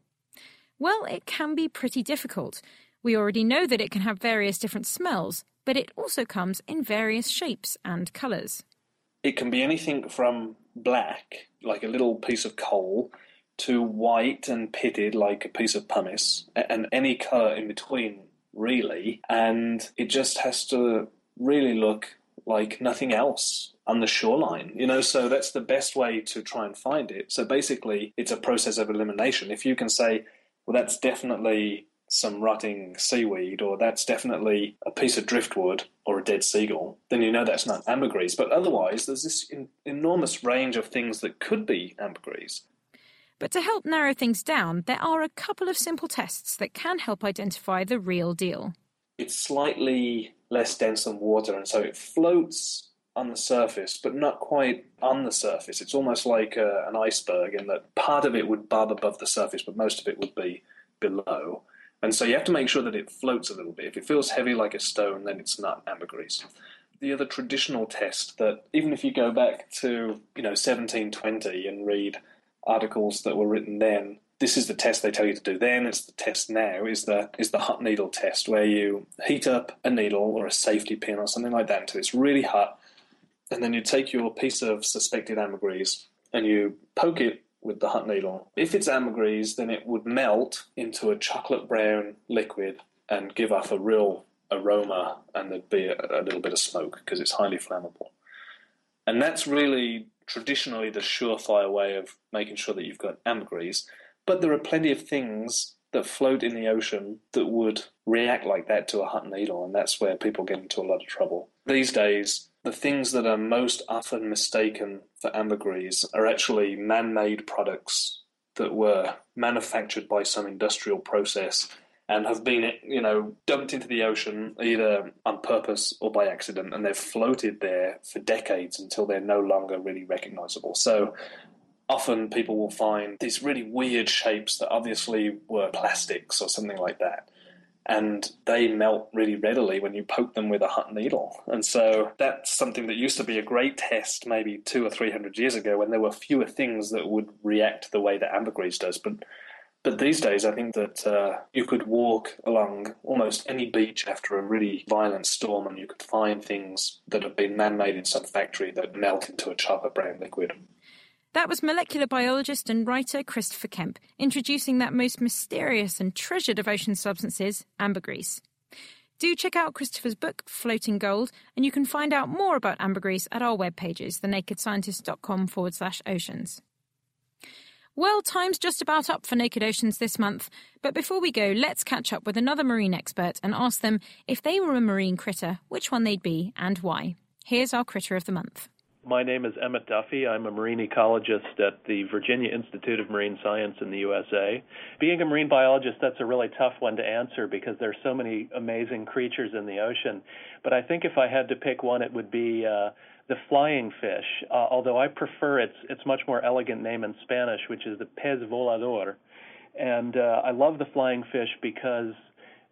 Well, 0.78 1.04
it 1.04 1.24
can 1.24 1.54
be 1.54 1.68
pretty 1.68 2.02
difficult. 2.02 2.60
We 3.02 3.16
already 3.16 3.44
know 3.44 3.66
that 3.66 3.80
it 3.80 3.90
can 3.90 4.02
have 4.02 4.18
various 4.18 4.58
different 4.58 4.86
smells, 4.86 5.44
but 5.64 5.76
it 5.76 5.92
also 5.96 6.26
comes 6.26 6.60
in 6.66 6.82
various 6.82 7.28
shapes 7.28 7.78
and 7.84 8.12
colours. 8.12 8.64
It 9.22 9.36
can 9.36 9.50
be 9.50 9.62
anything 9.62 10.08
from 10.08 10.56
black, 10.82 11.48
like 11.62 11.82
a 11.82 11.88
little 11.88 12.16
piece 12.16 12.44
of 12.44 12.56
coal, 12.56 13.12
to 13.58 13.82
white 13.82 14.48
and 14.48 14.72
pitted, 14.72 15.14
like 15.14 15.44
a 15.44 15.48
piece 15.48 15.74
of 15.74 15.86
pumice, 15.86 16.48
and 16.56 16.86
any 16.92 17.14
colour 17.14 17.54
in 17.54 17.68
between, 17.68 18.20
really. 18.54 19.20
And 19.28 19.86
it 19.96 20.06
just 20.06 20.38
has 20.38 20.66
to 20.68 21.08
really 21.38 21.74
look 21.74 22.16
like 22.46 22.80
nothing 22.80 23.12
else 23.12 23.74
on 23.86 24.00
the 24.00 24.06
shoreline, 24.06 24.72
you 24.74 24.86
know. 24.86 25.02
So 25.02 25.28
that's 25.28 25.52
the 25.52 25.60
best 25.60 25.94
way 25.94 26.20
to 26.20 26.42
try 26.42 26.64
and 26.64 26.76
find 26.76 27.10
it. 27.10 27.30
So 27.30 27.44
basically, 27.44 28.14
it's 28.16 28.32
a 28.32 28.36
process 28.36 28.78
of 28.78 28.88
elimination. 28.88 29.50
If 29.50 29.66
you 29.66 29.76
can 29.76 29.88
say, 29.88 30.24
well, 30.66 30.74
that's 30.74 30.98
definitely 30.98 31.86
some 32.12 32.42
rotting 32.42 32.96
seaweed, 32.98 33.62
or 33.62 33.78
that's 33.78 34.04
definitely 34.04 34.76
a 34.84 34.90
piece 34.90 35.16
of 35.16 35.26
driftwood 35.26 35.84
or 36.04 36.18
a 36.18 36.24
dead 36.24 36.42
seagull, 36.42 36.98
then 37.08 37.22
you 37.22 37.30
know 37.30 37.44
that's 37.44 37.66
not 37.66 37.86
ambergris. 37.86 38.34
But 38.34 38.50
otherwise, 38.50 39.06
there's 39.06 39.22
this 39.22 39.48
in, 39.48 39.68
enormous 39.86 40.42
range 40.42 40.76
of 40.76 40.86
things 40.86 41.20
that 41.20 41.38
could 41.38 41.64
be 41.64 41.94
ambergris. 42.00 42.62
But 43.38 43.52
to 43.52 43.60
help 43.60 43.86
narrow 43.86 44.12
things 44.12 44.42
down, 44.42 44.82
there 44.86 45.00
are 45.00 45.22
a 45.22 45.28
couple 45.28 45.68
of 45.68 45.78
simple 45.78 46.08
tests 46.08 46.56
that 46.56 46.74
can 46.74 46.98
help 46.98 47.22
identify 47.22 47.84
the 47.84 48.00
real 48.00 48.34
deal. 48.34 48.74
It's 49.16 49.38
slightly 49.38 50.34
less 50.50 50.76
dense 50.76 51.04
than 51.04 51.20
water, 51.20 51.54
and 51.54 51.66
so 51.66 51.78
it 51.78 51.96
floats 51.96 52.88
on 53.14 53.30
the 53.30 53.36
surface, 53.36 54.00
but 54.02 54.16
not 54.16 54.40
quite 54.40 54.84
on 55.00 55.24
the 55.24 55.32
surface. 55.32 55.80
It's 55.80 55.94
almost 55.94 56.26
like 56.26 56.58
uh, 56.58 56.88
an 56.88 56.96
iceberg, 56.96 57.54
in 57.54 57.68
that 57.68 57.94
part 57.94 58.24
of 58.24 58.34
it 58.34 58.48
would 58.48 58.68
bob 58.68 58.90
above 58.90 59.18
the 59.18 59.28
surface, 59.28 59.62
but 59.62 59.76
most 59.76 60.00
of 60.00 60.08
it 60.08 60.18
would 60.18 60.34
be 60.34 60.64
below. 60.98 61.62
And 62.02 62.14
so 62.14 62.24
you 62.24 62.34
have 62.34 62.44
to 62.44 62.52
make 62.52 62.68
sure 62.68 62.82
that 62.82 62.94
it 62.94 63.10
floats 63.10 63.50
a 63.50 63.54
little 63.54 63.72
bit. 63.72 63.86
If 63.86 63.96
it 63.96 64.06
feels 64.06 64.30
heavy 64.30 64.54
like 64.54 64.74
a 64.74 64.80
stone, 64.80 65.24
then 65.24 65.38
it's 65.38 65.60
not 65.60 65.82
ambergris. 65.86 66.44
The 67.00 67.12
other 67.12 67.26
traditional 67.26 67.86
test 67.86 68.38
that, 68.38 68.64
even 68.72 68.92
if 68.92 69.04
you 69.04 69.12
go 69.12 69.30
back 69.30 69.70
to 69.80 70.20
you 70.36 70.42
know 70.42 70.50
1720 70.50 71.66
and 71.66 71.86
read 71.86 72.18
articles 72.64 73.22
that 73.22 73.36
were 73.36 73.48
written 73.48 73.78
then, 73.78 74.18
this 74.38 74.56
is 74.56 74.66
the 74.66 74.74
test 74.74 75.02
they 75.02 75.10
tell 75.10 75.26
you 75.26 75.34
to 75.34 75.42
do 75.42 75.58
then. 75.58 75.86
It's 75.86 76.04
the 76.04 76.12
test 76.12 76.48
now. 76.50 76.86
Is 76.86 77.04
the 77.04 77.30
is 77.38 77.50
the 77.50 77.58
hot 77.58 77.82
needle 77.82 78.08
test 78.08 78.48
where 78.48 78.64
you 78.64 79.06
heat 79.26 79.46
up 79.46 79.78
a 79.84 79.90
needle 79.90 80.22
or 80.22 80.46
a 80.46 80.52
safety 80.52 80.96
pin 80.96 81.18
or 81.18 81.26
something 81.26 81.52
like 81.52 81.66
that 81.68 81.82
until 81.82 81.98
it's 81.98 82.14
really 82.14 82.42
hot, 82.42 82.78
and 83.50 83.62
then 83.62 83.74
you 83.74 83.82
take 83.82 84.12
your 84.12 84.34
piece 84.34 84.62
of 84.62 84.84
suspected 84.84 85.38
ambergris 85.38 86.06
and 86.32 86.46
you 86.46 86.76
poke 86.94 87.20
it 87.20 87.42
with 87.62 87.80
the 87.80 87.88
hot 87.88 88.08
needle. 88.08 88.50
If 88.56 88.74
it's 88.74 88.88
ambergris, 88.88 89.54
then 89.54 89.70
it 89.70 89.86
would 89.86 90.06
melt 90.06 90.64
into 90.76 91.10
a 91.10 91.16
chocolate 91.16 91.68
brown 91.68 92.16
liquid 92.28 92.80
and 93.08 93.34
give 93.34 93.52
off 93.52 93.72
a 93.72 93.78
real 93.78 94.24
aroma, 94.50 95.18
and 95.34 95.50
there'd 95.50 95.68
be 95.68 95.86
a, 95.86 95.96
a 96.10 96.22
little 96.22 96.40
bit 96.40 96.52
of 96.52 96.58
smoke 96.58 97.00
because 97.04 97.20
it's 97.20 97.32
highly 97.32 97.58
flammable. 97.58 98.10
And 99.06 99.20
that's 99.20 99.46
really 99.46 100.06
traditionally 100.26 100.90
the 100.90 101.00
surefire 101.00 101.70
way 101.70 101.96
of 101.96 102.16
making 102.32 102.56
sure 102.56 102.74
that 102.74 102.84
you've 102.84 102.98
got 102.98 103.18
ambergris. 103.26 103.86
But 104.26 104.40
there 104.40 104.52
are 104.52 104.58
plenty 104.58 104.92
of 104.92 105.02
things 105.02 105.74
that 105.92 106.06
float 106.06 106.42
in 106.44 106.54
the 106.54 106.68
ocean 106.68 107.18
that 107.32 107.46
would 107.46 107.82
react 108.06 108.46
like 108.46 108.68
that 108.68 108.86
to 108.88 109.00
a 109.00 109.06
hot 109.06 109.28
needle, 109.28 109.64
and 109.64 109.74
that's 109.74 110.00
where 110.00 110.16
people 110.16 110.44
get 110.44 110.60
into 110.60 110.80
a 110.80 110.86
lot 110.86 111.02
of 111.02 111.08
trouble. 111.08 111.48
These 111.66 111.92
days, 111.92 112.49
the 112.64 112.72
things 112.72 113.12
that 113.12 113.26
are 113.26 113.38
most 113.38 113.82
often 113.88 114.28
mistaken 114.28 115.00
for 115.20 115.34
ambergris 115.34 116.04
are 116.12 116.26
actually 116.26 116.76
man 116.76 117.14
made 117.14 117.46
products 117.46 118.22
that 118.56 118.74
were 118.74 119.14
manufactured 119.36 120.08
by 120.08 120.22
some 120.22 120.46
industrial 120.46 120.98
process 120.98 121.68
and 122.08 122.26
have 122.26 122.42
been, 122.42 122.72
you 122.82 123.00
know, 123.00 123.36
dumped 123.46 123.72
into 123.72 123.86
the 123.86 124.02
ocean 124.02 124.54
either 124.60 125.12
on 125.24 125.40
purpose 125.40 125.94
or 126.00 126.10
by 126.10 126.26
accident, 126.26 126.74
and 126.74 126.84
they've 126.84 126.96
floated 126.96 127.60
there 127.60 128.00
for 128.02 128.18
decades 128.18 128.80
until 128.80 129.06
they're 129.06 129.20
no 129.20 129.38
longer 129.38 129.78
really 129.78 130.04
recognizable. 130.04 130.74
So 130.74 131.14
often 131.88 132.28
people 132.28 132.58
will 132.58 132.70
find 132.70 133.16
these 133.20 133.42
really 133.42 133.62
weird 133.62 134.08
shapes 134.08 134.58
that 134.58 134.70
obviously 134.70 135.38
were 135.48 135.70
plastics 135.70 136.40
or 136.40 136.48
something 136.48 136.78
like 136.78 136.98
that 136.98 137.28
and 137.90 138.30
they 138.46 138.68
melt 138.68 139.10
really 139.12 139.34
readily 139.34 139.80
when 139.80 139.94
you 139.94 140.04
poke 140.04 140.34
them 140.34 140.48
with 140.48 140.62
a 140.62 140.68
hot 140.68 140.94
needle. 140.94 141.42
And 141.48 141.64
so 141.64 142.12
that's 142.18 142.50
something 142.50 142.86
that 142.86 142.96
used 142.96 143.16
to 143.16 143.24
be 143.24 143.36
a 143.36 143.42
great 143.42 143.76
test 143.76 144.26
maybe 144.26 144.58
two 144.58 144.86
or 144.86 144.90
three 144.90 145.10
hundred 145.10 145.36
years 145.36 145.56
ago 145.56 145.76
when 145.76 145.90
there 145.90 146.00
were 146.00 146.12
fewer 146.12 146.46
things 146.46 146.90
that 146.92 147.08
would 147.08 147.28
react 147.42 147.90
the 147.90 148.00
way 148.00 148.16
that 148.16 148.32
ambergris 148.32 148.78
does. 148.78 148.96
But 148.98 149.24
but 149.82 149.98
these 149.98 150.20
days, 150.20 150.44
I 150.44 150.52
think 150.52 150.74
that 150.74 151.06
uh, 151.06 151.38
you 151.52 151.64
could 151.64 151.86
walk 151.86 152.36
along 152.44 152.94
almost 153.02 153.48
any 153.48 153.66
beach 153.70 154.06
after 154.06 154.38
a 154.38 154.42
really 154.42 154.84
violent 154.88 155.26
storm 155.26 155.66
and 155.66 155.78
you 155.78 155.86
could 155.86 156.02
find 156.02 156.44
things 156.44 157.00
that 157.08 157.22
have 157.22 157.34
been 157.34 157.56
man 157.56 157.78
made 157.78 157.96
in 157.96 158.04
some 158.04 158.24
factory 158.24 158.70
that 158.72 158.94
melt 158.94 159.30
into 159.30 159.50
a 159.50 159.54
chocolate 159.54 159.94
brown 159.94 160.18
liquid. 160.20 160.52
That 161.32 161.48
was 161.48 161.62
molecular 161.62 162.08
biologist 162.08 162.68
and 162.68 162.84
writer 162.86 163.22
Christopher 163.22 163.68
Kemp 163.68 164.00
introducing 164.18 164.78
that 164.78 164.92
most 164.92 165.20
mysterious 165.20 166.00
and 166.00 166.12
treasured 166.14 166.58
of 166.58 166.66
ocean 166.66 166.96
substances, 166.96 167.64
ambergris. 167.78 168.40
Do 169.20 169.36
check 169.36 169.54
out 169.54 169.74
Christopher's 169.74 170.16
book, 170.16 170.42
Floating 170.46 170.98
Gold, 170.98 171.30
and 171.54 171.64
you 171.64 171.70
can 171.70 171.84
find 171.84 172.12
out 172.12 172.28
more 172.28 172.56
about 172.56 172.80
ambergris 172.80 173.28
at 173.30 173.42
our 173.42 173.54
web 173.54 173.76
pages, 173.76 174.20
thenakedscientist.com 174.20 175.46
forward 175.46 175.74
slash 175.74 176.02
oceans. 176.04 176.62
Well, 177.94 178.22
time's 178.22 178.58
just 178.58 178.82
about 178.82 179.08
up 179.08 179.24
for 179.24 179.36
Naked 179.36 179.62
Oceans 179.62 179.98
this 179.98 180.18
month, 180.18 180.50
but 180.82 180.94
before 180.94 181.20
we 181.20 181.30
go, 181.30 181.52
let's 181.54 181.84
catch 181.84 182.12
up 182.12 182.24
with 182.24 182.36
another 182.36 182.64
marine 182.64 182.94
expert 182.94 183.38
and 183.42 183.54
ask 183.54 183.82
them 183.82 184.00
if 184.26 184.42
they 184.42 184.58
were 184.58 184.74
a 184.74 184.80
marine 184.80 185.16
critter, 185.16 185.60
which 185.68 185.92
one 185.92 186.04
they'd 186.04 186.22
be 186.22 186.52
and 186.56 186.78
why. 186.78 187.14
Here's 187.44 187.74
our 187.74 187.84
critter 187.84 188.16
of 188.16 188.24
the 188.24 188.32
month. 188.32 188.68
My 189.06 189.22
name 189.22 189.46
is 189.46 189.54
Emmett 189.62 189.86
Duffy. 189.86 190.26
I'm 190.26 190.44
a 190.44 190.50
marine 190.50 190.86
ecologist 190.86 191.58
at 191.58 191.82
the 191.86 192.02
Virginia 192.12 192.50
Institute 192.50 193.00
of 193.00 193.08
Marine 193.08 193.38
Science 193.42 193.74
in 193.80 193.90
the 193.90 193.96
USA. 193.98 194.62
Being 195.00 195.22
a 195.22 195.24
marine 195.24 195.48
biologist, 195.48 195.96
that's 196.02 196.20
a 196.20 196.26
really 196.26 196.48
tough 196.58 196.74
one 196.80 196.96
to 196.96 197.02
answer 197.02 197.46
because 197.46 197.76
there's 197.80 197.96
so 198.04 198.12
many 198.12 198.50
amazing 198.54 199.06
creatures 199.06 199.52
in 199.56 199.64
the 199.64 199.78
ocean. 199.78 200.20
But 200.62 200.74
I 200.74 200.82
think 200.82 201.06
if 201.06 201.16
I 201.16 201.28
had 201.28 201.48
to 201.48 201.56
pick 201.56 201.82
one, 201.82 202.02
it 202.02 202.12
would 202.12 202.30
be 202.30 202.66
uh, 202.66 202.90
the 203.30 203.36
flying 203.48 203.90
fish. 204.02 204.44
Uh, 204.50 204.66
although 204.70 205.00
I 205.00 205.08
prefer 205.08 205.60
its 205.60 205.76
its 205.88 206.02
much 206.04 206.20
more 206.28 206.44
elegant 206.44 206.82
name 206.82 207.02
in 207.02 207.14
Spanish, 207.22 207.60
which 207.70 207.86
is 207.86 207.98
the 207.98 208.08
pez 208.22 208.46
volador. 208.50 209.14
And 209.78 210.14
uh, 210.14 210.42
I 210.44 210.50
love 210.50 210.78
the 210.78 210.86
flying 210.92 211.24
fish 211.32 211.48
because 211.62 212.12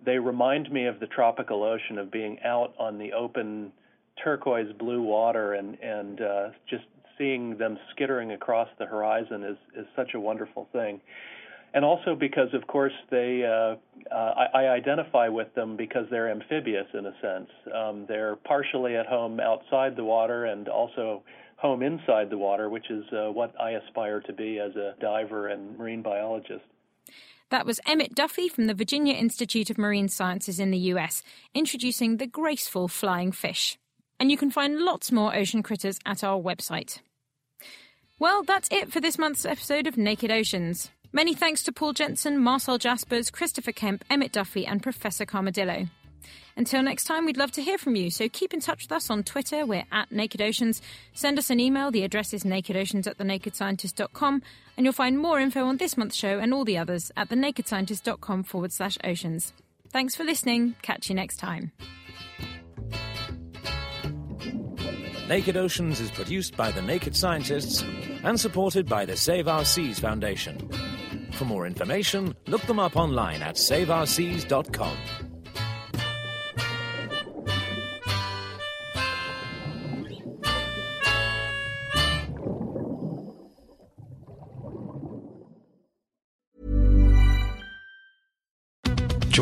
they 0.04 0.18
remind 0.18 0.70
me 0.70 0.84
of 0.84 1.00
the 1.00 1.06
tropical 1.06 1.62
ocean, 1.62 1.96
of 1.96 2.10
being 2.10 2.38
out 2.44 2.74
on 2.78 2.98
the 2.98 3.14
open 3.14 3.72
turquoise 4.22 4.72
blue 4.78 5.02
water 5.02 5.54
and 5.54 5.78
and 5.80 6.20
uh, 6.20 6.48
just 6.68 6.84
seeing 7.16 7.58
them 7.58 7.78
skittering 7.90 8.32
across 8.32 8.68
the 8.78 8.86
horizon 8.86 9.42
is 9.42 9.56
is 9.76 9.86
such 9.96 10.14
a 10.14 10.20
wonderful 10.20 10.68
thing. 10.72 11.00
And 11.74 11.84
also 11.84 12.14
because, 12.14 12.48
of 12.54 12.66
course, 12.66 12.94
they 13.10 13.44
uh, 13.44 13.76
uh, 14.10 14.14
I, 14.14 14.46
I 14.54 14.68
identify 14.70 15.28
with 15.28 15.54
them 15.54 15.76
because 15.76 16.06
they're 16.10 16.30
amphibious 16.30 16.86
in 16.94 17.06
a 17.06 17.12
sense. 17.20 17.50
Um, 17.74 18.06
they're 18.08 18.36
partially 18.36 18.96
at 18.96 19.06
home 19.06 19.38
outside 19.38 19.94
the 19.94 20.04
water 20.04 20.46
and 20.46 20.68
also 20.68 21.22
home 21.56 21.82
inside 21.82 22.30
the 22.30 22.38
water, 22.38 22.70
which 22.70 22.90
is 22.90 23.04
uh, 23.12 23.30
what 23.32 23.52
I 23.60 23.72
aspire 23.72 24.20
to 24.20 24.32
be 24.32 24.58
as 24.58 24.74
a 24.76 24.94
diver 25.00 25.48
and 25.48 25.76
marine 25.76 26.02
biologist. 26.02 26.64
That 27.50 27.66
was 27.66 27.80
Emmett 27.86 28.14
Duffy 28.14 28.48
from 28.48 28.66
the 28.66 28.74
Virginia 28.74 29.14
Institute 29.14 29.70
of 29.70 29.78
Marine 29.78 30.08
Sciences 30.08 30.60
in 30.60 30.70
the 30.70 30.78
US, 30.92 31.22
introducing 31.54 32.16
the 32.16 32.26
graceful 32.26 32.88
flying 32.88 33.32
fish 33.32 33.78
and 34.20 34.30
you 34.30 34.36
can 34.36 34.50
find 34.50 34.78
lots 34.78 35.12
more 35.12 35.34
ocean 35.34 35.62
critters 35.62 35.98
at 36.06 36.24
our 36.24 36.40
website. 36.40 37.00
Well, 38.18 38.42
that's 38.42 38.68
it 38.72 38.92
for 38.92 39.00
this 39.00 39.18
month's 39.18 39.44
episode 39.44 39.86
of 39.86 39.96
Naked 39.96 40.30
Oceans. 40.30 40.90
Many 41.12 41.34
thanks 41.34 41.62
to 41.64 41.72
Paul 41.72 41.92
Jensen, 41.92 42.38
Marcel 42.38 42.78
Jaspars, 42.78 43.32
Christopher 43.32 43.72
Kemp, 43.72 44.04
Emmett 44.10 44.32
Duffy, 44.32 44.66
and 44.66 44.82
Professor 44.82 45.24
Carmadillo. 45.24 45.86
Until 46.56 46.82
next 46.82 47.04
time, 47.04 47.24
we'd 47.24 47.36
love 47.36 47.52
to 47.52 47.62
hear 47.62 47.78
from 47.78 47.94
you, 47.94 48.10
so 48.10 48.28
keep 48.28 48.52
in 48.52 48.60
touch 48.60 48.82
with 48.82 48.92
us 48.92 49.08
on 49.08 49.22
Twitter. 49.22 49.64
We're 49.64 49.84
at 49.92 50.10
Naked 50.10 50.42
Oceans. 50.42 50.82
Send 51.14 51.38
us 51.38 51.50
an 51.50 51.60
email. 51.60 51.92
The 51.92 52.02
address 52.02 52.34
is 52.34 52.42
nakedoceans 52.42 53.06
at 53.06 53.16
thenakedscientist.com. 53.16 54.42
And 54.76 54.84
you'll 54.84 54.92
find 54.92 55.18
more 55.18 55.38
info 55.38 55.64
on 55.64 55.76
this 55.76 55.96
month's 55.96 56.16
show 56.16 56.40
and 56.40 56.52
all 56.52 56.64
the 56.64 56.76
others 56.76 57.12
at 57.16 57.28
thenakedscientist.com 57.28 58.42
forward 58.42 58.72
slash 58.72 58.98
oceans. 59.04 59.52
Thanks 59.90 60.16
for 60.16 60.24
listening. 60.24 60.74
Catch 60.82 61.08
you 61.08 61.14
next 61.14 61.36
time. 61.36 61.70
Naked 65.28 65.58
Oceans 65.58 66.00
is 66.00 66.10
produced 66.10 66.56
by 66.56 66.70
the 66.70 66.80
Naked 66.80 67.14
Scientists 67.14 67.84
and 68.24 68.40
supported 68.40 68.88
by 68.88 69.04
the 69.04 69.14
Save 69.14 69.46
Our 69.46 69.62
Seas 69.62 69.98
Foundation. 69.98 70.70
For 71.32 71.44
more 71.44 71.66
information, 71.66 72.34
look 72.46 72.62
them 72.62 72.78
up 72.78 72.96
online 72.96 73.42
at 73.42 73.56
saveourseas.com. 73.56 74.96